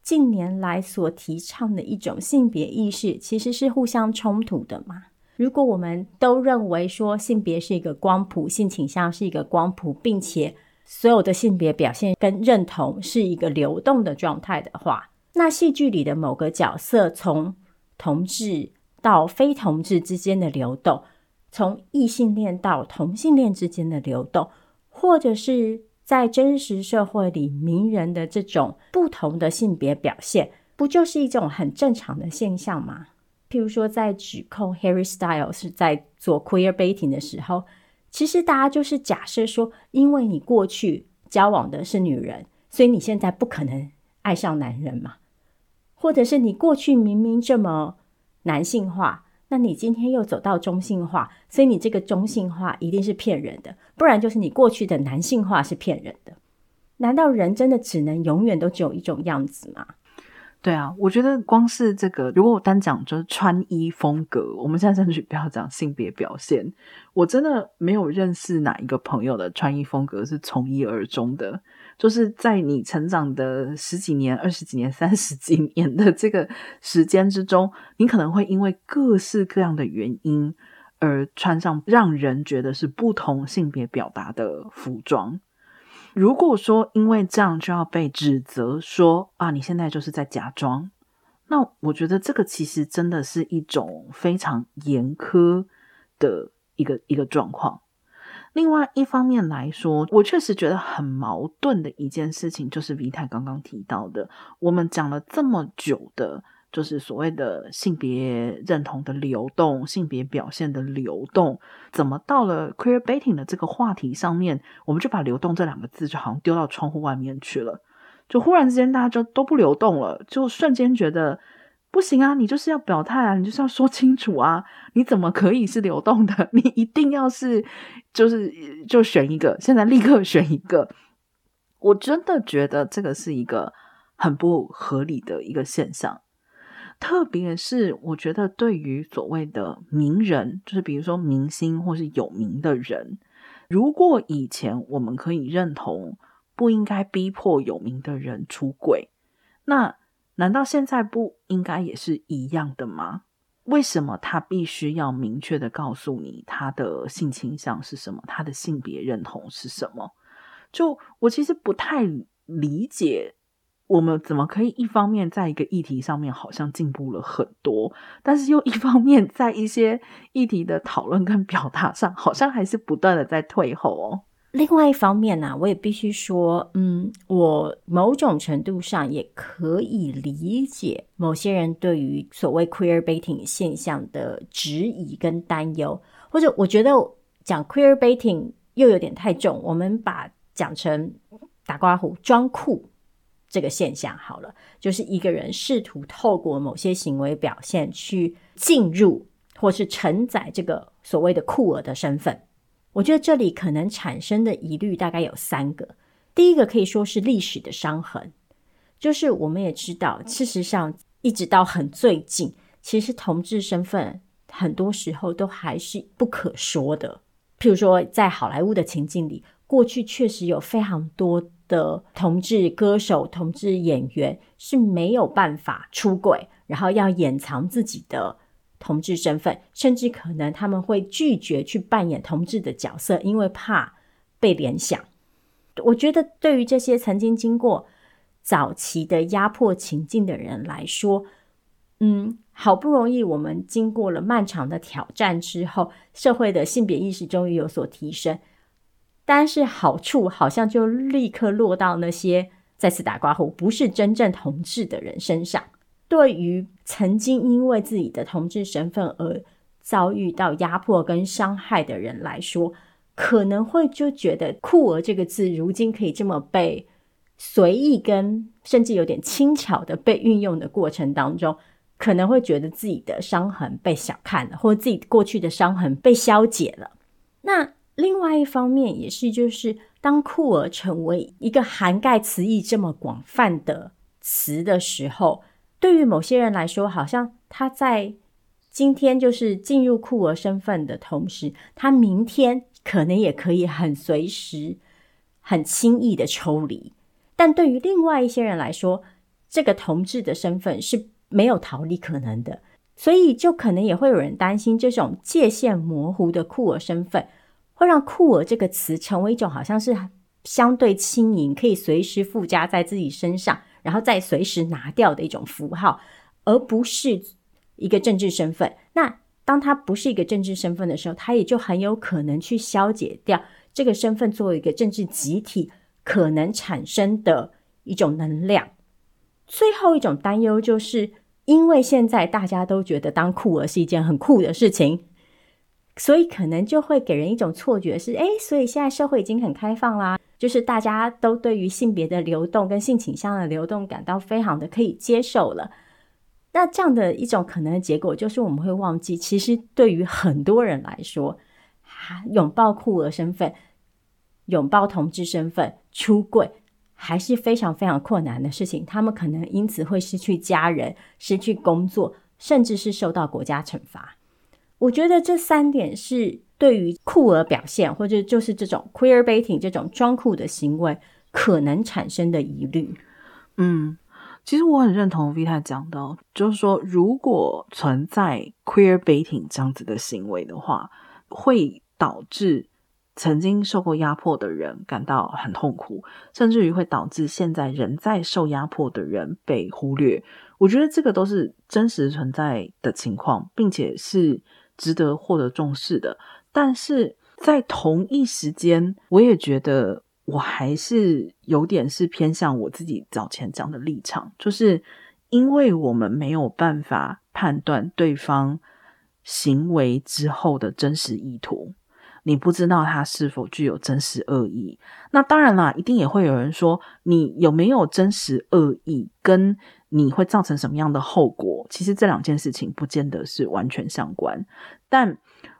[0.01, 5.03] 近年来所提倡的一种性别意识其实是互相冲突的嘛。
[5.37, 17.53] 如果我们都认为说性别是一个光谱，性倾向是一个光谱，并且所有的性别表现跟认同是一个流动的状态的话，那戏剧里的某个角色从
[17.99, 21.03] 同志到非同志之间的流动，
[21.51, 24.49] 从异性恋到同性恋之间的流动，
[24.89, 33.05] 或者是在真实社会里名人的这种不同的性别表现，不就是一种很正常的现象吗？
[33.49, 37.63] 譬如说，在指控 Harry Styles 是在做 queer baiting 的时候，
[38.11, 43.89] 其实大家就是假设说，因为你过去交往的是女人，所以你现在不可能
[44.23, 45.15] 爱上男人嘛？
[45.95, 47.95] 或者是你过去明明这么
[48.43, 56.33] 男性化，那你今天又走到中性化，所以你这个中性化一定是骗人的，不然就是你过去的男性化是骗人的。
[56.97, 59.87] 难道人真的只能永远都只有一种样子吗？
[60.59, 66.73] 对啊，我觉得光是这个，如果我单讲就是穿衣风格，我们现在争取不要讲性别表现，
[67.13, 71.61] 我真的没有认识哪一个朋友的穿衣风格是从一而终的。
[71.97, 76.47] 就是在你成长的十几年、二十几年、三十几年的这个
[76.81, 80.53] 时间之中，你可能会因为各式各样的原因
[80.99, 85.39] 而穿上让人觉得是不同性别表达的服装。
[86.13, 90.89] 如果说因为这样就要被指责说啊，你现在就是在假装，
[91.47, 95.65] 那我觉得这个其实真的是一种非常严苛
[96.19, 97.81] 的一个一个状况。
[98.53, 106.43] 另外一方面来说，我确实觉得很矛盾的一件事情，就是 V 太刚刚提到的，我们讲了这么久的。
[106.77, 111.59] 就是所谓的性别认同的流动，性别表现的流动，
[111.91, 117.81] 怎么到了 queer baiting 的这个话题上面，我们就把“流动”这两个字就好像丢到窗户外面去了？
[118.29, 121.39] 就忽然之间大家就都不流动了，就瞬间觉得
[121.89, 122.35] 不行啊！
[122.35, 124.63] 你就是要表态啊，你就是要说清楚啊！
[124.93, 126.47] 你怎么可以是流动的？
[126.53, 127.65] 你一定要是
[128.13, 128.53] 就是
[128.87, 130.87] 就选一个，现在立刻选一个！
[131.79, 133.73] 我真的觉得这个是一个
[134.15, 136.21] 很不合理的一个现象。
[136.99, 143.19] 特别是我觉得，对于所谓的名人，就是比如说明星或是有名的人，
[143.69, 146.17] 如果以前我们可以认同
[146.55, 149.09] 不应该逼迫有名的人出轨，
[149.65, 149.95] 那
[150.35, 153.23] 难道现在不应该也是一样的吗？
[153.63, 160.13] 为什么他必须要明确的告诉你他的性倾向是什么，他的性别认同是什么？
[160.71, 162.03] 就我其实不太
[162.45, 163.35] 理解。
[163.87, 169.99] 我们怎么可以一方面在一个议题上面好像进步了很多，但是又一方面在一些
[170.33, 174.21] 议题的讨论跟表达上，好像还是不断的在退后哦。
[174.51, 186.91] 另外一方面呢、啊，我也必须说，嗯，我某种程度上也可以理解某些人对于所谓 queer baiting 现象的质疑跟担忧，或者我觉得
[187.43, 191.13] 讲 queer baiting 又有点太重，我们把讲成
[191.65, 192.89] 打刮胡装酷。
[193.49, 202.41] 这个现象好了，就是一个人试图透过某些行为表现去进入或是承载这个所谓的酷儿的身份。
[202.93, 205.87] 我觉得这里可能产生的疑虑大概有三个。
[206.35, 208.33] 第一个可以说是历史的伤痕，
[208.99, 214.21] 就是我们也知道，事实上一直到很最近，其实同志身份
[214.51, 217.21] 很多时候都还是不可说的。
[217.59, 221.41] 譬如说，在好莱坞的情境里，过去确实有非常多。
[221.67, 228.37] 的同志歌手、同志演员是没有办法出轨，然后要掩藏自己的
[228.79, 233.93] 同志身份，甚至可能他们会拒绝去扮演同志的角色，因为怕
[234.39, 234.99] 被联想。
[235.83, 237.85] 我觉得，对于这些曾经经过
[238.41, 241.25] 早期的压迫情境的人来说，
[241.99, 248.39] 嗯，好不容易我们经过了漫长的挑战之后，社会的性别意识终于有所提升，
[249.27, 255.61] 但是好处好像就立刻落到那些再次打括号不是真正同志的人身上。
[256.07, 259.43] 对于曾经因为自己的同志身份而
[259.81, 262.71] 遭遇到压迫跟伤害的人来说，
[263.15, 266.87] 可能会就觉得“酷儿”这个字如今可以这么被
[267.37, 271.57] 随意跟甚至有点轻巧的被运用的过程当中，
[271.97, 276.91] 可能会觉得自己的伤痕被小看了，或者自己过去的伤痕被消解了。
[277.41, 283.91] 那另外一方面也是，就是当“酷儿”成为一个涵盖词义这么广泛的
[284.21, 285.43] 词的时候。
[285.79, 288.13] 对于某些人来说，好像他在
[288.69, 294.77] 今天就是进入酷儿身份的同时，他明天可能也可以很随时、
[295.41, 296.93] 很轻易的抽离。
[297.35, 299.01] 但对于另外一些人来说，
[299.49, 302.61] 这个同志的身份是没有逃离可能的，
[302.95, 307.27] 所以就可能也会有人担心，这种界限模糊的酷儿身份
[307.77, 309.95] 会让酷儿这个词成为一种好像是
[310.43, 313.59] 相对轻盈，可以随时附加在自己身上。
[313.83, 316.01] 然后再随时拿掉的一种符号，
[316.43, 317.21] 而不是
[317.77, 318.73] 一个政治身份。
[318.93, 323.41] 那当他不是一个政治身份的时候，他也就很有可能去消解掉
[323.73, 325.71] 这个身份作为一个政治集体
[326.03, 327.53] 可能产生的
[327.85, 328.71] 一种能量。
[329.45, 331.11] 最后一种担忧就是，
[331.45, 335.05] 因为现在大家都觉得当酷儿是一件很酷的事情，
[335.97, 340.17] 所以可能就会给人一种错觉是：诶，所以现在社会已经很开放啦。
[340.37, 345.71] 就是大家都对于性别的流动跟性倾向的流动感到非常的可以接受了。
[346.53, 351.39] 那这样的一种可能的结果，就是我们会忘记，其实对于很多人来说，
[352.31, 353.51] 拥抱酷儿身份、
[354.45, 356.51] 拥抱同志身份、出柜，
[356.93, 358.85] 还是非常非常困难的事情。
[358.85, 364.16] 他们可能因此会失去家人、失去工作，甚至是受到国家惩罚。
[364.79, 366.41] 我觉得这三点是。
[366.59, 370.97] 对于酷儿表现，或者就是这种 queer baiting 这种装酷的行为
[371.29, 372.95] 可能产生的疑虑，
[373.57, 373.95] 嗯，
[374.43, 380.89] 其实我很认同 Vita 讲的，就是说，如果存在 queer baiting 这样子的行为的话，
[381.29, 382.67] 会导致
[383.15, 386.03] 曾经受过压迫的人感到很痛苦，
[386.33, 390.23] 甚至于会导致现在仍在受压迫的人被忽略。
[390.57, 394.41] 我觉得这个都是真实存在的情况，并且是
[394.77, 396.17] 值得获得重视的。
[396.51, 404.83] 但是在同一时间，我也觉得我还是有点是偏向我自己早前讲的立场，就是
[405.29, 408.59] 因为我们没有办法判断对方
[409.23, 411.73] 行为之后的真实意图，
[412.23, 414.79] 你不知道他是否具有真实恶意。
[415.11, 419.57] 那当然啦，一定也会有人说，你有没有真实恶意，跟
[419.89, 424.45] 你会造成什么样的后果，其实这两件事情不见得是完全相关，
[424.89, 425.17] 但。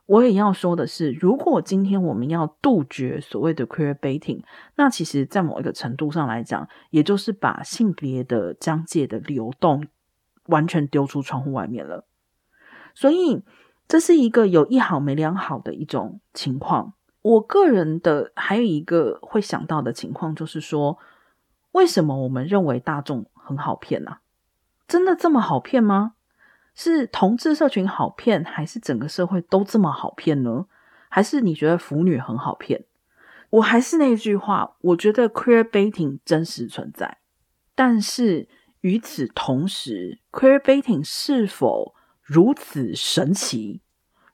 [0.08, 4.42] 我也要说的是，如果今天我们要杜绝所谓的 queer baiting，
[4.76, 9.86] 那其实，在某一个程度上来讲，也就是把性别的疆界的流动
[10.46, 12.06] 完全丢出窗户外面了。
[12.96, 13.44] 所以，
[13.86, 16.94] 这是一个有一好没两好的一种情况。
[17.22, 20.98] 我个人的还有一个会想到的情况，就是说，
[21.74, 24.18] 为什么我们认为大众很好骗呐？
[24.88, 26.14] 真的这么好骗吗？
[26.76, 30.66] 是同志社群好骗，还是整个社会都这么好骗呢？
[31.10, 32.86] 还是你觉得腐女很好骗？
[33.50, 37.20] 我还是那句话，我觉得 queer baiting 真实存在，
[37.74, 38.48] 但是
[38.82, 43.82] 与此同时，queer baiting 是否如此神奇，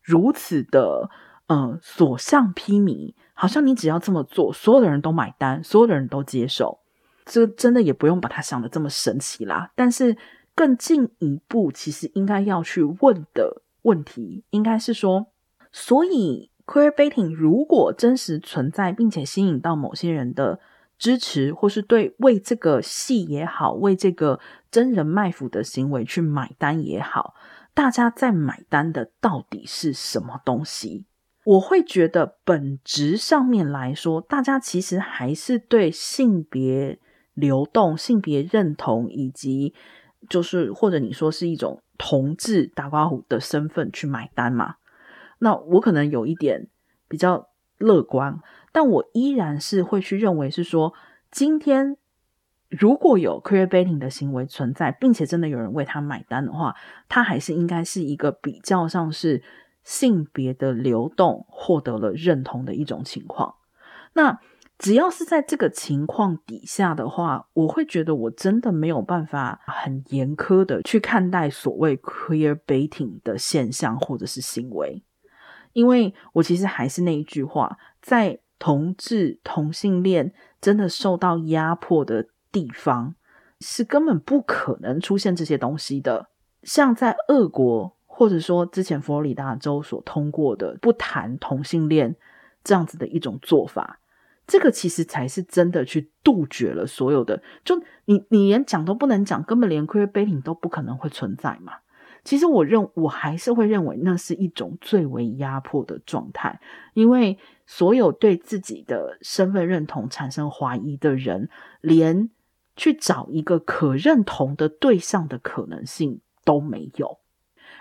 [0.02, 1.10] 如此的
[1.48, 3.14] 嗯所向披靡？
[3.34, 6.80] 好像你只要这么做，所有的人都买单，所有的人都接受，
[7.26, 9.72] 这真的也不用把它想的这么神奇啦。
[9.76, 10.18] 但是。
[10.56, 15.26] 更进一步，其实应该要去问的问题，应该是说，
[15.72, 20.60] 所以 queer baiting 如果真实存在，并且吸引到某些人的
[21.00, 27.34] 支持，或是对为这个戏也好，为这个真人卖腐的行为去买单也好，
[27.74, 31.06] 大家在买单的到底是什么东西？
[31.46, 37.00] 我会觉得本质上面来说，大家其实还是对性别
[37.34, 39.74] 流动、性别认同以及。
[40.30, 44.76] 就是或者你说是一种同志打括弧的身份去买单嘛？
[45.40, 46.70] 那我可能有一点
[47.10, 48.40] 比较乐观，
[48.72, 50.94] 但我依然是会去认为是说，
[51.30, 51.98] 今天
[52.70, 56.74] 如果有 queer baiting 的行为存在，并且真的有人为他买单的话，
[57.10, 59.44] 他还是应该是一个比较像是
[59.84, 63.56] 性别的流动获得了认同的一种情况。
[64.14, 64.40] 那
[64.84, 75.02] 只要是在这个情况底下的话，我会觉得我真的没有办法很严苛的去看待所谓 queer baiting 的现象或者是行为，
[75.72, 83.16] 因为我其实还是那一句话，在同志同性恋真的受到压迫的地方，
[83.62, 86.28] 是根本不可能出现这些东西的。
[86.64, 92.18] 像在俄国，或者说之前佛罗里达州所通过的不谈同性恋
[92.66, 94.02] 这样子的一种做法。
[94.54, 97.76] 这个其实才是真的去杜绝了所有的，就
[98.06, 101.74] 你你连讲都不能讲，根本连 queer baiting 都不可能会存在嘛。
[102.24, 106.62] 其实我认我还是会认为那是一种最为压迫的状态，
[106.94, 111.50] 因为所有对自己的身份认同产生怀疑的人，
[111.82, 112.30] 连
[112.76, 117.18] 去找一个可认同的对象的可能性都没有。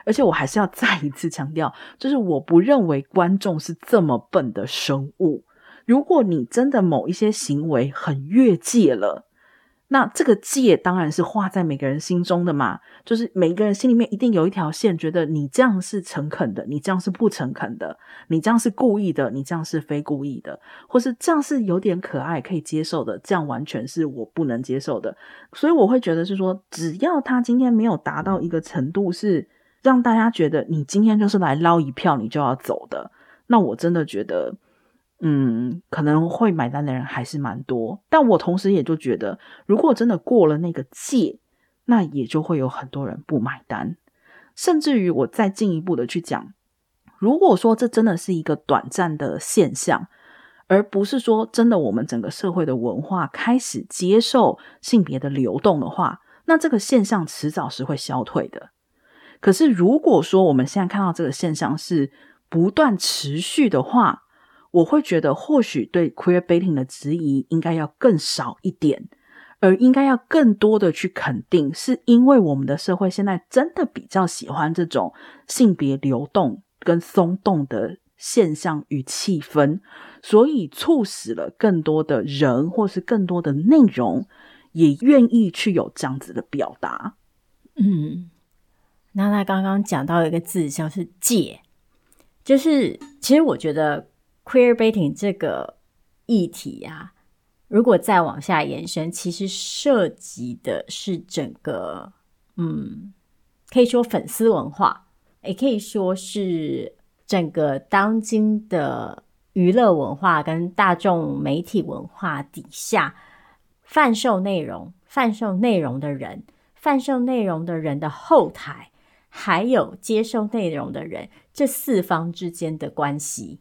[0.07, 5.45] 而且我还是要再一次强调，就是我不认为观众是这么笨的生物。
[5.87, 9.26] 如果你真的某一些行为很越界了，
[9.89, 20.59] 那这个界当然是画在每个人心中的嘛，就是每个人心里面一定有一条线，觉得你这样是诚恳的，你这样是不诚恳的，你这样是故意的，你这样是非故意的，
[20.89, 25.14] 或是这样是有点可爱可以接受的，这样完全是我不能接受的。
[25.53, 29.47] 所以我会觉得是说，只要他今天没有达到一个程度，是
[29.83, 33.11] 让大家觉得你今天就是来捞一票，你就要走的，
[33.49, 34.55] 那我真的觉得。
[35.25, 41.39] 嗯，可能会买单的人还是蛮多，但我同时也就觉得，如果真的过了那个界，
[41.85, 43.97] 那也就会有很多人不买单。
[44.57, 46.53] 甚至于我再进一步的去讲，
[47.18, 50.09] 如果说这真的是一个短暂的现象，
[50.66, 58.70] 而不是说真的我们整个社会的文化开始接受性别的流动的话，那这个现象迟早是会消退的。
[59.41, 62.11] 可是如果说我们现在看到这个现象是
[62.49, 64.25] 不断持续的话，
[64.73, 69.07] 我会觉得，或许对 queer baiting 的质疑应该要更少一点，
[69.61, 75.12] 而应该要更多的去肯定，是因为我们的社会现在真的比较喜欢这种
[75.47, 79.81] 性别流动跟松动的现象与气氛，
[80.23, 84.27] 所以促使了更多的人或是更多的内容
[84.73, 87.16] 也愿意去有这样子的表达。
[87.77, 88.31] 嗯，
[89.12, 91.61] 那他刚刚讲到一个字，像是“界”，
[92.43, 94.09] 就是其实我觉得。
[94.45, 95.78] Queer baiting 这个
[96.26, 97.14] 议题啊，
[97.68, 102.12] 如果再往下延伸，其实涉及的是整个，
[102.57, 103.12] 嗯，
[103.70, 105.07] 可以说粉丝文化，
[105.43, 106.95] 也可以说是
[107.26, 109.22] 整个当今的
[109.53, 113.14] 娱乐文化跟大众媒体文化底下
[113.82, 118.90] 贩售内容、贩售内容的人、贩售内容的人的后台，
[119.28, 123.61] 还有接受内容的人，这四方之间的关系。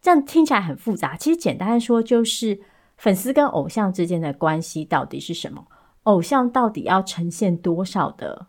[0.00, 2.60] 这样听起来很复杂，其实简单的说，就是
[2.96, 5.66] 粉丝跟偶像之间的关系到底是什么？
[6.04, 8.46] 偶像到底要呈现多少的，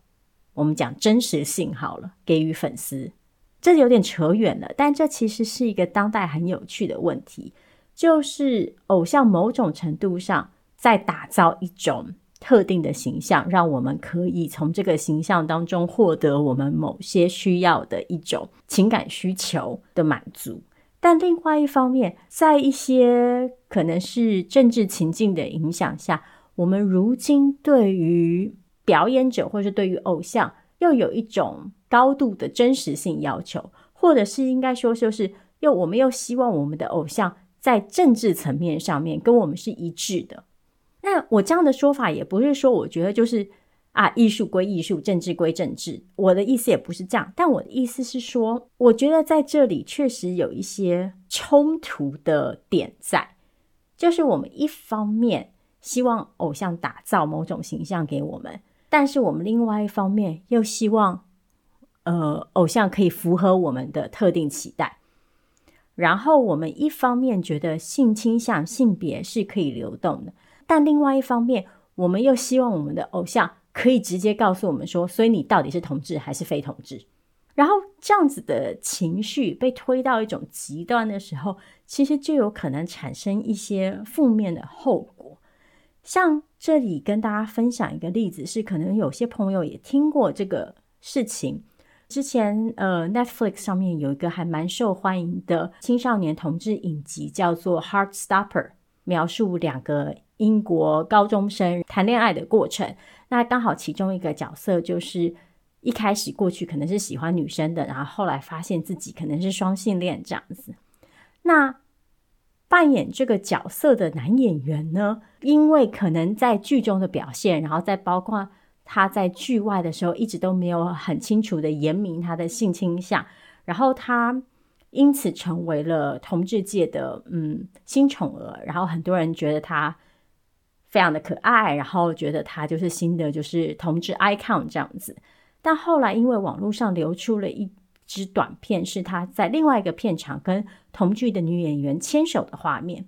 [0.54, 3.12] 我们讲真实性好了，给予粉丝，
[3.60, 4.72] 这有点扯远了。
[4.78, 7.54] 但这其实是一个当代很有趣的问题，
[7.94, 20.62] 就是偶像某种程度上在打造一种特定的形象，让我们可以从这个形象当中获得我们某些需要的一种情感需求的满足。
[21.02, 26.24] 但另外一方面，在一些可能是政治情境的影响下，
[26.56, 40.44] 我们如今对于表演者或是对于偶像，又有一种高度的真实性要求，或者是应该说，就是又我们又希望我们的偶像在政治层面上面跟我们是一致的。
[41.02, 43.50] 那我这样的说法也不是说，我觉得就是。
[43.94, 46.02] 啊，艺术归艺术，政治归政治。
[46.16, 53.36] 我的意思也不是这样，但我的意思是说，我觉得在这里确实有一些冲突的点在，
[53.98, 61.26] 就是我们一方面希望偶像打造某种形象给我们，但是我们另外一方面又希望，
[62.04, 65.00] 呃，偶像可以符合我们的特定期待。
[65.96, 70.32] 然后我们一方面觉得性倾向、性别是可以流动的，
[70.66, 71.66] 但另外一方面，
[71.96, 73.52] 我们又希望我们的偶像。
[73.74, 77.06] 可以直接告诉我们说，所以你到底是同志还是非同志？
[77.54, 85.38] 然后这样子的情绪被推到一种极端的时候，其实就有可能产生一些负面的后果。
[86.04, 91.64] 像这里跟大家分享一个例子，是可能有些朋友也听过这个事情。
[92.08, 98.50] 之前呃，Netflix 上面有一个还蛮受欢迎的青少年同志影集，叫做《Heartstopper》，
[99.04, 100.16] 描述两个。
[100.38, 102.96] 英国高中生谈恋爱的过程。
[103.32, 105.34] 那刚好其中一个角色就是
[105.80, 110.76] 一开始过去可能是喜欢女生的，然后后来发现自己可能是双性恋这样子。
[111.44, 111.78] 那
[112.68, 118.50] 扮演这个角色的男演员呢，因为可能在剧中的表现，然后再包括
[118.84, 123.26] 他在剧外的时候，一直都没有很清楚的言明他的性倾向，
[123.64, 124.44] 然后他
[124.90, 129.96] 因此成为了同志界的嗯新宠儿，然后很多人觉得他
[130.92, 135.16] 非常的可爱，然后觉得他就是新的就是同志 icon 这样子。
[135.62, 137.72] 但后来因为网络上流出了一
[138.06, 143.06] 支短片，是他在另外一个片场跟同剧的女演员牵手的画面，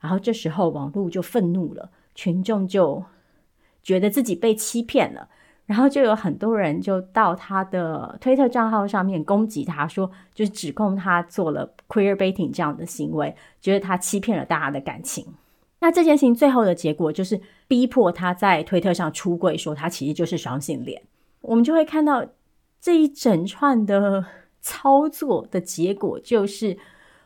[0.00, 3.04] 然后这时候网络就愤怒了，群众就
[3.82, 5.28] 觉得自己被欺骗了，
[5.66, 15.26] 然后就有很多人就到他的推特账号上面攻击他，说就是指控他做了 queer baiting 这样的行为，觉得他欺骗了大家的感情。
[15.80, 21.02] 那这件事情最后的结果就是逼迫他在推特上出柜，说他其实就是双性恋。
[21.40, 22.26] 我们就会看到
[22.80, 24.24] 这一整串的
[24.60, 26.76] 操作的结果，就是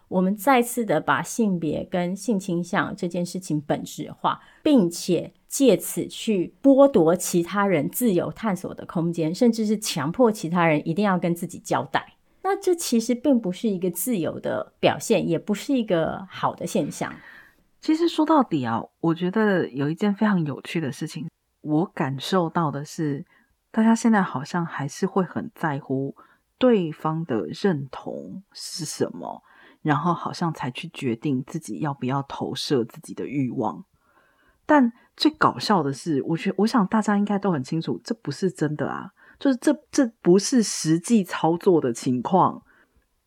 [0.09, 12.15] 我们再次的把性别跟性倾向这件事情本质化，并且借此去剥夺其他人自由探索的空间，甚至是强迫其他人一定要跟自己交代。
[12.43, 17.15] 那这其实并不是一个自由的表现，也不是一个好的现象。
[17.83, 21.29] 其实说到底啊，我觉得有一件非常有趣的事情，
[21.63, 23.27] 我感受到的是，
[23.73, 26.15] 大家现在好像还是会很在乎
[26.59, 29.43] 对方的认同是什么，
[29.83, 33.85] 然后好像才去决定自己要不要投射自己的欲望。
[34.65, 39.11] 但最搞笑的是，我觉我想大家应该都很清楚，这不是真的啊，
[39.41, 42.63] 就是这这不是实际操作的情况。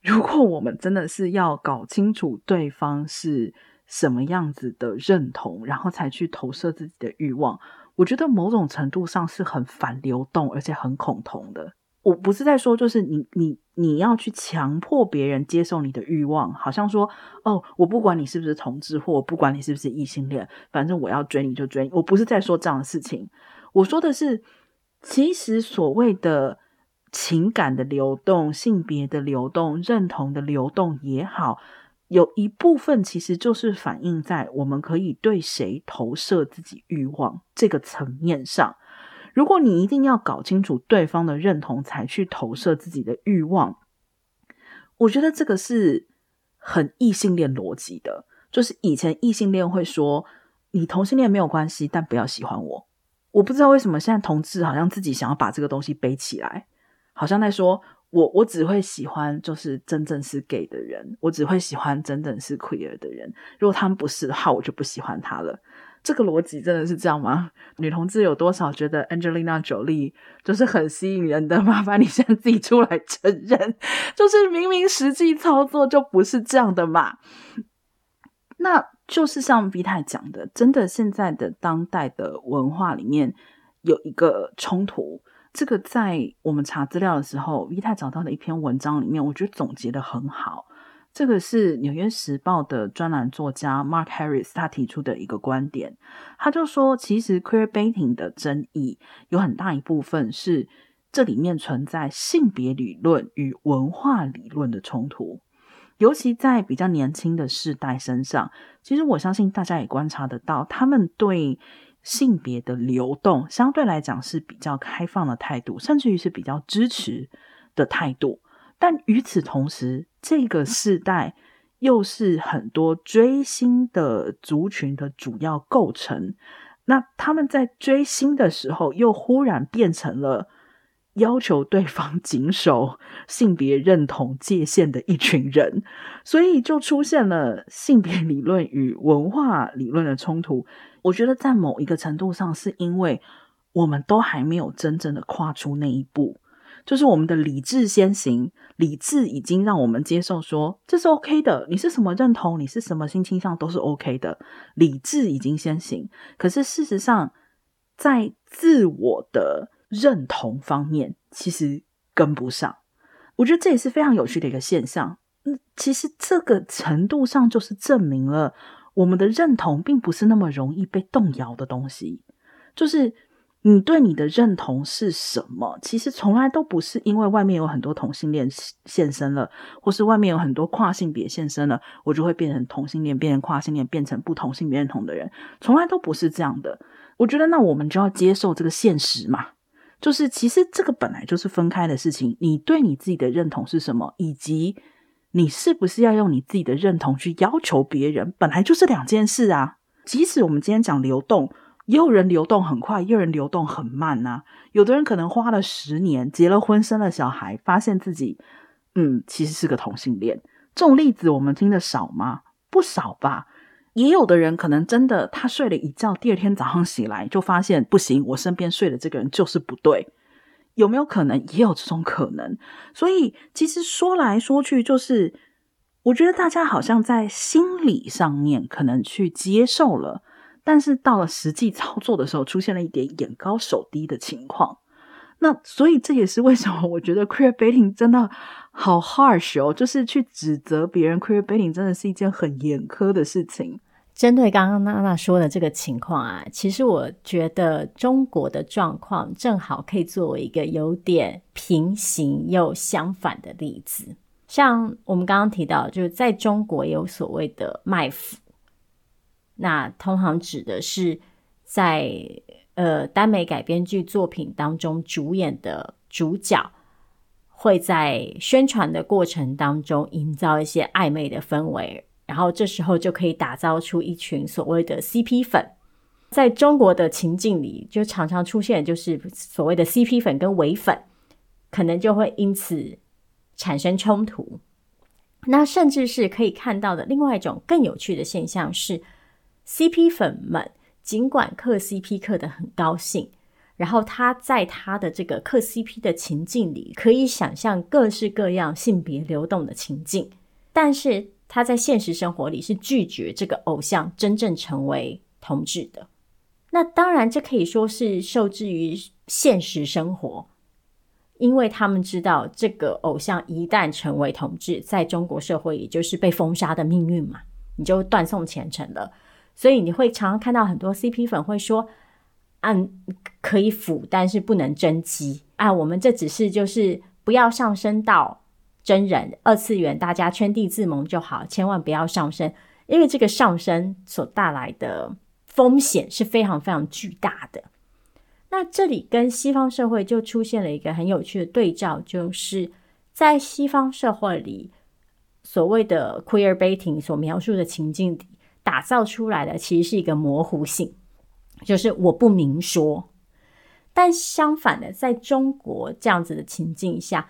[0.01, 3.53] 如果我们真的是要搞清楚对方是
[3.85, 7.59] 什么样子的认同，然后才去投射自己的欲望，
[7.95, 11.73] 我觉得某种程度上是很反流动，而且很恐同的。
[12.01, 17.09] 我不是在说，就是你你你要去强迫别人接受你的欲望，好像说
[17.43, 21.91] 哦，我不管你是不是同志，或我不管你是不是异性恋，反正我要追你就追你。
[21.91, 23.27] 我不是在说这样的事情，
[23.73, 24.43] 我说的是，
[25.01, 26.59] 其实所谓的
[27.11, 31.57] 情感的流动、性别的流动、认同的流动也好。
[32.15, 38.77] 有一部分其实就是反映在我们可以对谁投射自己欲望这个层面上。
[39.33, 43.79] 如果你一定要搞清楚对方的认同才去投射自己的欲望，
[44.95, 46.07] 我觉得这个是
[46.57, 48.23] 很异性恋逻辑的。
[48.49, 50.23] 就是以前异性恋会说，
[50.71, 52.87] 你同性恋没有关系，但不要喜欢我。
[53.31, 56.67] 我不知道为什么现在同志好像自己想要把这个东西背起来，
[57.11, 57.81] 好像在说。
[58.15, 63.29] 我我只会喜欢就是真正是 gay 的人，我只会喜欢真正是 queer 的人。
[63.59, 65.59] 如果他们不是的话，我就不喜欢他了。
[66.01, 67.51] 这个逻辑真的是这样吗？
[67.75, 70.13] 女同志有多少觉得 Angelina Jolie
[70.45, 71.59] 就是很吸引人的？
[71.61, 73.75] 麻烦你现在自己出来承认，
[74.15, 77.17] 就是明明实际操作就不是这样的嘛。
[78.59, 83.33] 那就是像 V 太讲的，真的现在的当代的文化里面
[83.81, 85.21] 有一个冲突。
[85.55, 90.65] 这个在我们查资料的时候，V 太找到的一篇文章里面，我觉得总结得很好。
[91.13, 95.95] 这个是《纽约时报》的专栏作家 Mark Harris 他提出的一个观点，
[96.37, 98.99] 他就说，其实 queer baiting 的争议
[99.29, 100.67] 有很大一部分是
[101.13, 105.39] 这里面存在性别理论与文化理论的冲突，
[105.99, 108.51] 尤其在比较年轻的世代身上，
[108.83, 111.57] 其实我相信大家也观察得到，他们对。
[112.05, 117.29] 性别的流动相对来讲是比较开放的态度，甚至于是比较支持
[117.75, 118.39] 的态度。
[118.77, 121.33] 但与此同时，这个世代
[121.79, 126.35] 又是很多追星的族群的主要构成。
[126.85, 130.47] 那他们在追星的时候，又忽然变成了
[131.13, 135.81] 要求对方谨守性别认同界限的一群人，
[136.23, 140.67] 所以就出现了性别理论与文化理论的冲突。
[141.05, 143.21] 我觉得在某一个程度上，是因为
[143.73, 146.39] 我们都还没有真正的跨出那一步，
[146.83, 154.39] 就是我们的理智先行，理智已经让我们接受说这是 OK 的，你是什么认同，你是什么性倾向都是 OK 的，
[154.73, 156.09] 理智已经先行。
[156.37, 157.31] 可是事实上，
[157.95, 161.83] 在自我的认同方面，其实
[162.15, 162.77] 跟不上。
[163.35, 165.19] 我觉得这也是非常有趣的一个现象。
[165.43, 168.55] 嗯，其实这个程度上就是证明了。
[168.95, 172.21] 我们的认同并不是那么容易被动摇的东西，
[172.75, 173.13] 就是
[173.61, 175.77] 你对你的认同是什么？
[175.81, 178.47] 其实从来都不是因为外面有很多同性恋
[178.85, 179.49] 现身了，
[179.81, 186.79] 或是外面有很多跨性别现身了，我就会变成同性恋，变成跨性恋，变成不同性别认同的人，从来都不是这样的。
[187.17, 189.47] 我觉得那我们就要接受这个现实嘛，
[189.99, 192.37] 就是其实这个本来就是分开的事情。
[192.39, 194.75] 你对你自己的认同是什么，以及
[195.35, 199.77] 你是不是要用你自己的认同去要求别人，本来就是两件事啊。
[200.05, 201.51] 即使我们今天讲流动。
[201.87, 208.39] 也有人流动很快，也有人流动很慢呐、有的人可能花了十年，结了婚，生了小孩，发现自己，
[208.95, 210.41] 嗯，其实是个同性恋。
[210.73, 212.41] 这种例子我们听得少吗？
[212.71, 213.45] 不少吧。
[213.93, 220.07] 也有的人可能真的，他睡了一觉，第二天早上醒来就发现不行，我身边睡的这个人就是不对。
[220.75, 221.43] 有没有可能？
[221.53, 222.57] 也有这种可能。
[222.93, 225.33] 所以其实说来说去，就是
[226.03, 230.21] 我觉得大家好像在心理上面可能去接受了。
[230.63, 234.79] 但是到了实际操作的时候，出现了一点眼高手低的情况。
[235.39, 238.29] 那所以这也是为什么我觉得 queerbaiting 真的
[238.71, 243.79] 好 harsh 哦，就是去指责别人 queerbaiting 真的是一件很严苛的事情。
[244.15, 254.15] 针对刚刚娜娜说的这个情况啊，其实我觉得中国的状况正好可以作为一个有点平行又相反的例子。
[254.47, 258.37] 像我们刚刚提到，就是在中国有所谓的卖腐。
[259.55, 261.19] 那通常指的是
[261.65, 262.13] 在
[262.75, 266.71] 呃耽美改编剧作品当中主演的主角，
[267.49, 275.71] 会在宣传的过程当中营造一些暧昧的氛围，然后这时候就可以打造出一群所谓的 CP 粉。
[276.29, 280.97] 在中国的情境里，就常常出现就是所谓的 CP 粉跟伪粉，
[281.71, 282.97] 可能就会因此
[283.55, 284.59] 产生冲突。
[285.47, 289.01] 那甚至是可以看到的另外一种更有趣的现象是。
[289.67, 290.69] CP 粉们
[291.01, 293.31] 尽管嗑 CP 嗑得很高兴，
[293.77, 300.29] 然后他在他的这个嗑 CP 的情境里，可以想象各式各样性别流动的情境，
[300.71, 306.05] 但是他在现实生活里是拒绝这个偶像真正成为同志的。
[306.71, 308.93] 那当然，这可以说是受制于
[309.27, 310.45] 现实生活，
[311.37, 317.39] 因为他们知道这个偶像一旦成为同志，在中国社会也就是被封杀的命运嘛，
[317.77, 319.13] 你就断送前程了。
[319.55, 321.87] 所以你会常常看到很多 CP 粉会说
[322.59, 322.89] ：“按、啊、
[323.39, 325.71] 可以腐，但是不能真机啊！
[325.71, 328.41] 我们这只是就是不要上升到
[328.85, 332.53] 真人二次元，大家圈地自萌就好，千万不要上升，
[332.85, 335.13] 因为这个上升所带来的
[335.45, 337.63] 风险是非常非常巨大的。
[338.51, 342.71] 那这里跟西方社会就出现了一个很有趣的对照，就是
[343.11, 344.71] 在西方社会里，
[345.43, 348.19] 所谓的 queerbaiting 所描述的情境里。
[348.63, 350.95] 打造出来的其实是一个模糊性，
[351.63, 353.11] 就是我不明说。
[353.93, 357.27] 但相反的，在中国这样子的情境下，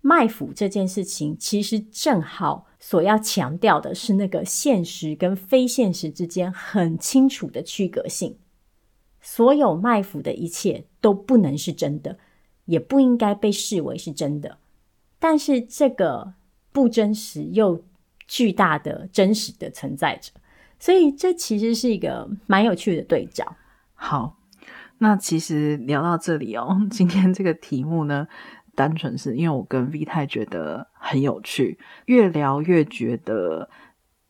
[0.00, 8.36] 卖腐这件事情其实正好所要强调的是那个现实跟非现实之间很清楚的区隔性。
[9.20, 12.18] 所有卖腐的一切都不能是真的，
[12.64, 14.56] 也不应该被视为是真的。
[15.18, 16.32] 但是这个
[16.72, 17.84] 不真实又
[18.26, 20.32] 巨大的真实的存在着。
[20.78, 23.56] 所以这其实是一个蛮有趣的对照。
[23.92, 24.38] 好，
[24.96, 28.26] 那其实聊到这里哦，今天这个题目呢，
[28.74, 33.68] 单纯是因为我跟 V 太觉得很有趣，越聊越觉得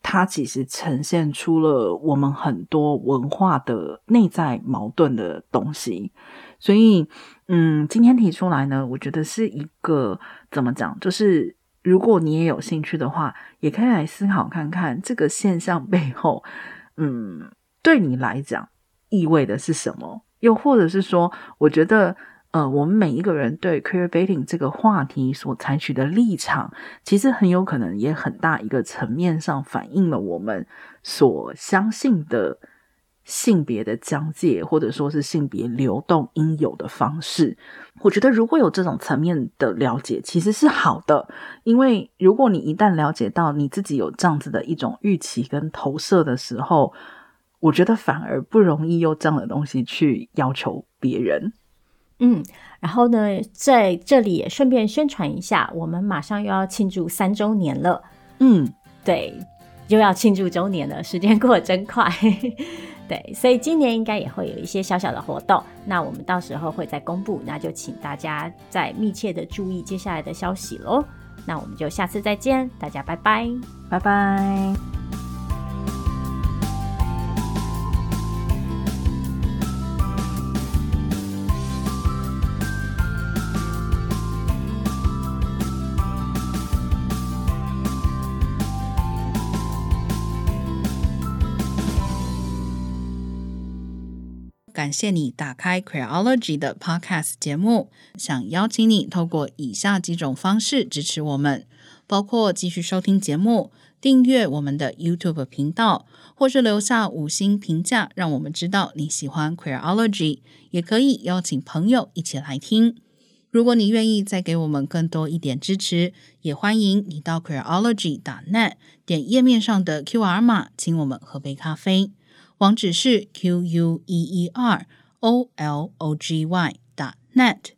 [0.01, 6.11] 它其实呈现出了我们很多文化的内在矛盾的东西。
[6.59, 7.07] 所以，
[7.47, 10.19] 嗯，今天提出来呢，我觉得是一个
[10.49, 11.55] 怎么讲，就是。
[11.83, 16.43] 如果你也有兴趣的话，也可以来思考看看这个现象背后，
[16.97, 17.49] 嗯，
[17.81, 18.69] 对你来讲
[19.09, 20.21] 意味的是什么？
[20.41, 22.15] 又或者是说，我觉得，
[22.51, 26.73] 呃，我们每一个人对 queerbaiting 这个话题所采取的立场，
[27.03, 30.65] 其实很有可能也很大一个层面上反映了我们
[31.03, 32.59] 所相信的。
[33.23, 37.55] 性别的疆界，或者说是性别流动应有的方式，
[38.01, 41.29] 我觉得如果有这种层面的了解，其实是好的。
[41.63, 46.93] 因为如果你一旦了解到你自己有这样子的一种预期跟投射的时候，
[47.59, 51.53] 我觉得反而不容易用这样的东西去要求别人。
[52.21, 52.43] 嗯，
[52.79, 58.01] 然后呢，在这里也顺便宣传一下，我们马上又要庆祝三周年了。
[58.39, 58.71] 嗯，
[59.03, 59.37] 对，
[59.87, 62.09] 又要庆祝周年了，时间过得真快。
[63.09, 71.03] 对，所以今年应该也会有一些小小的活动，那我们到时候会再公布，那就请大家再密切的注意接下来的消息喽。
[71.45, 73.49] 那我们就下次再见，大家拜拜，
[73.89, 75.30] 拜拜。
[94.81, 101.67] 感谢你打开 Queerology 的 Podcast 节目，想邀请你透过以下几种方式支持我们，
[102.07, 103.71] 包括继续收听节目、
[104.01, 110.39] 订阅我们的 YouTube 频道，或是留下五星评价，让我们知道你喜欢 Queerology，
[110.71, 112.95] 也可以邀请朋友一起来听。
[113.51, 116.11] 如果你愿意再给我们更多一点支持，
[116.41, 118.71] 也欢迎你到 Queerology.net
[119.05, 122.09] 点页面上的 QR 码，请我们喝杯咖啡。
[122.61, 124.85] 网址是 q u e e r
[125.19, 127.71] o l o g y dot net。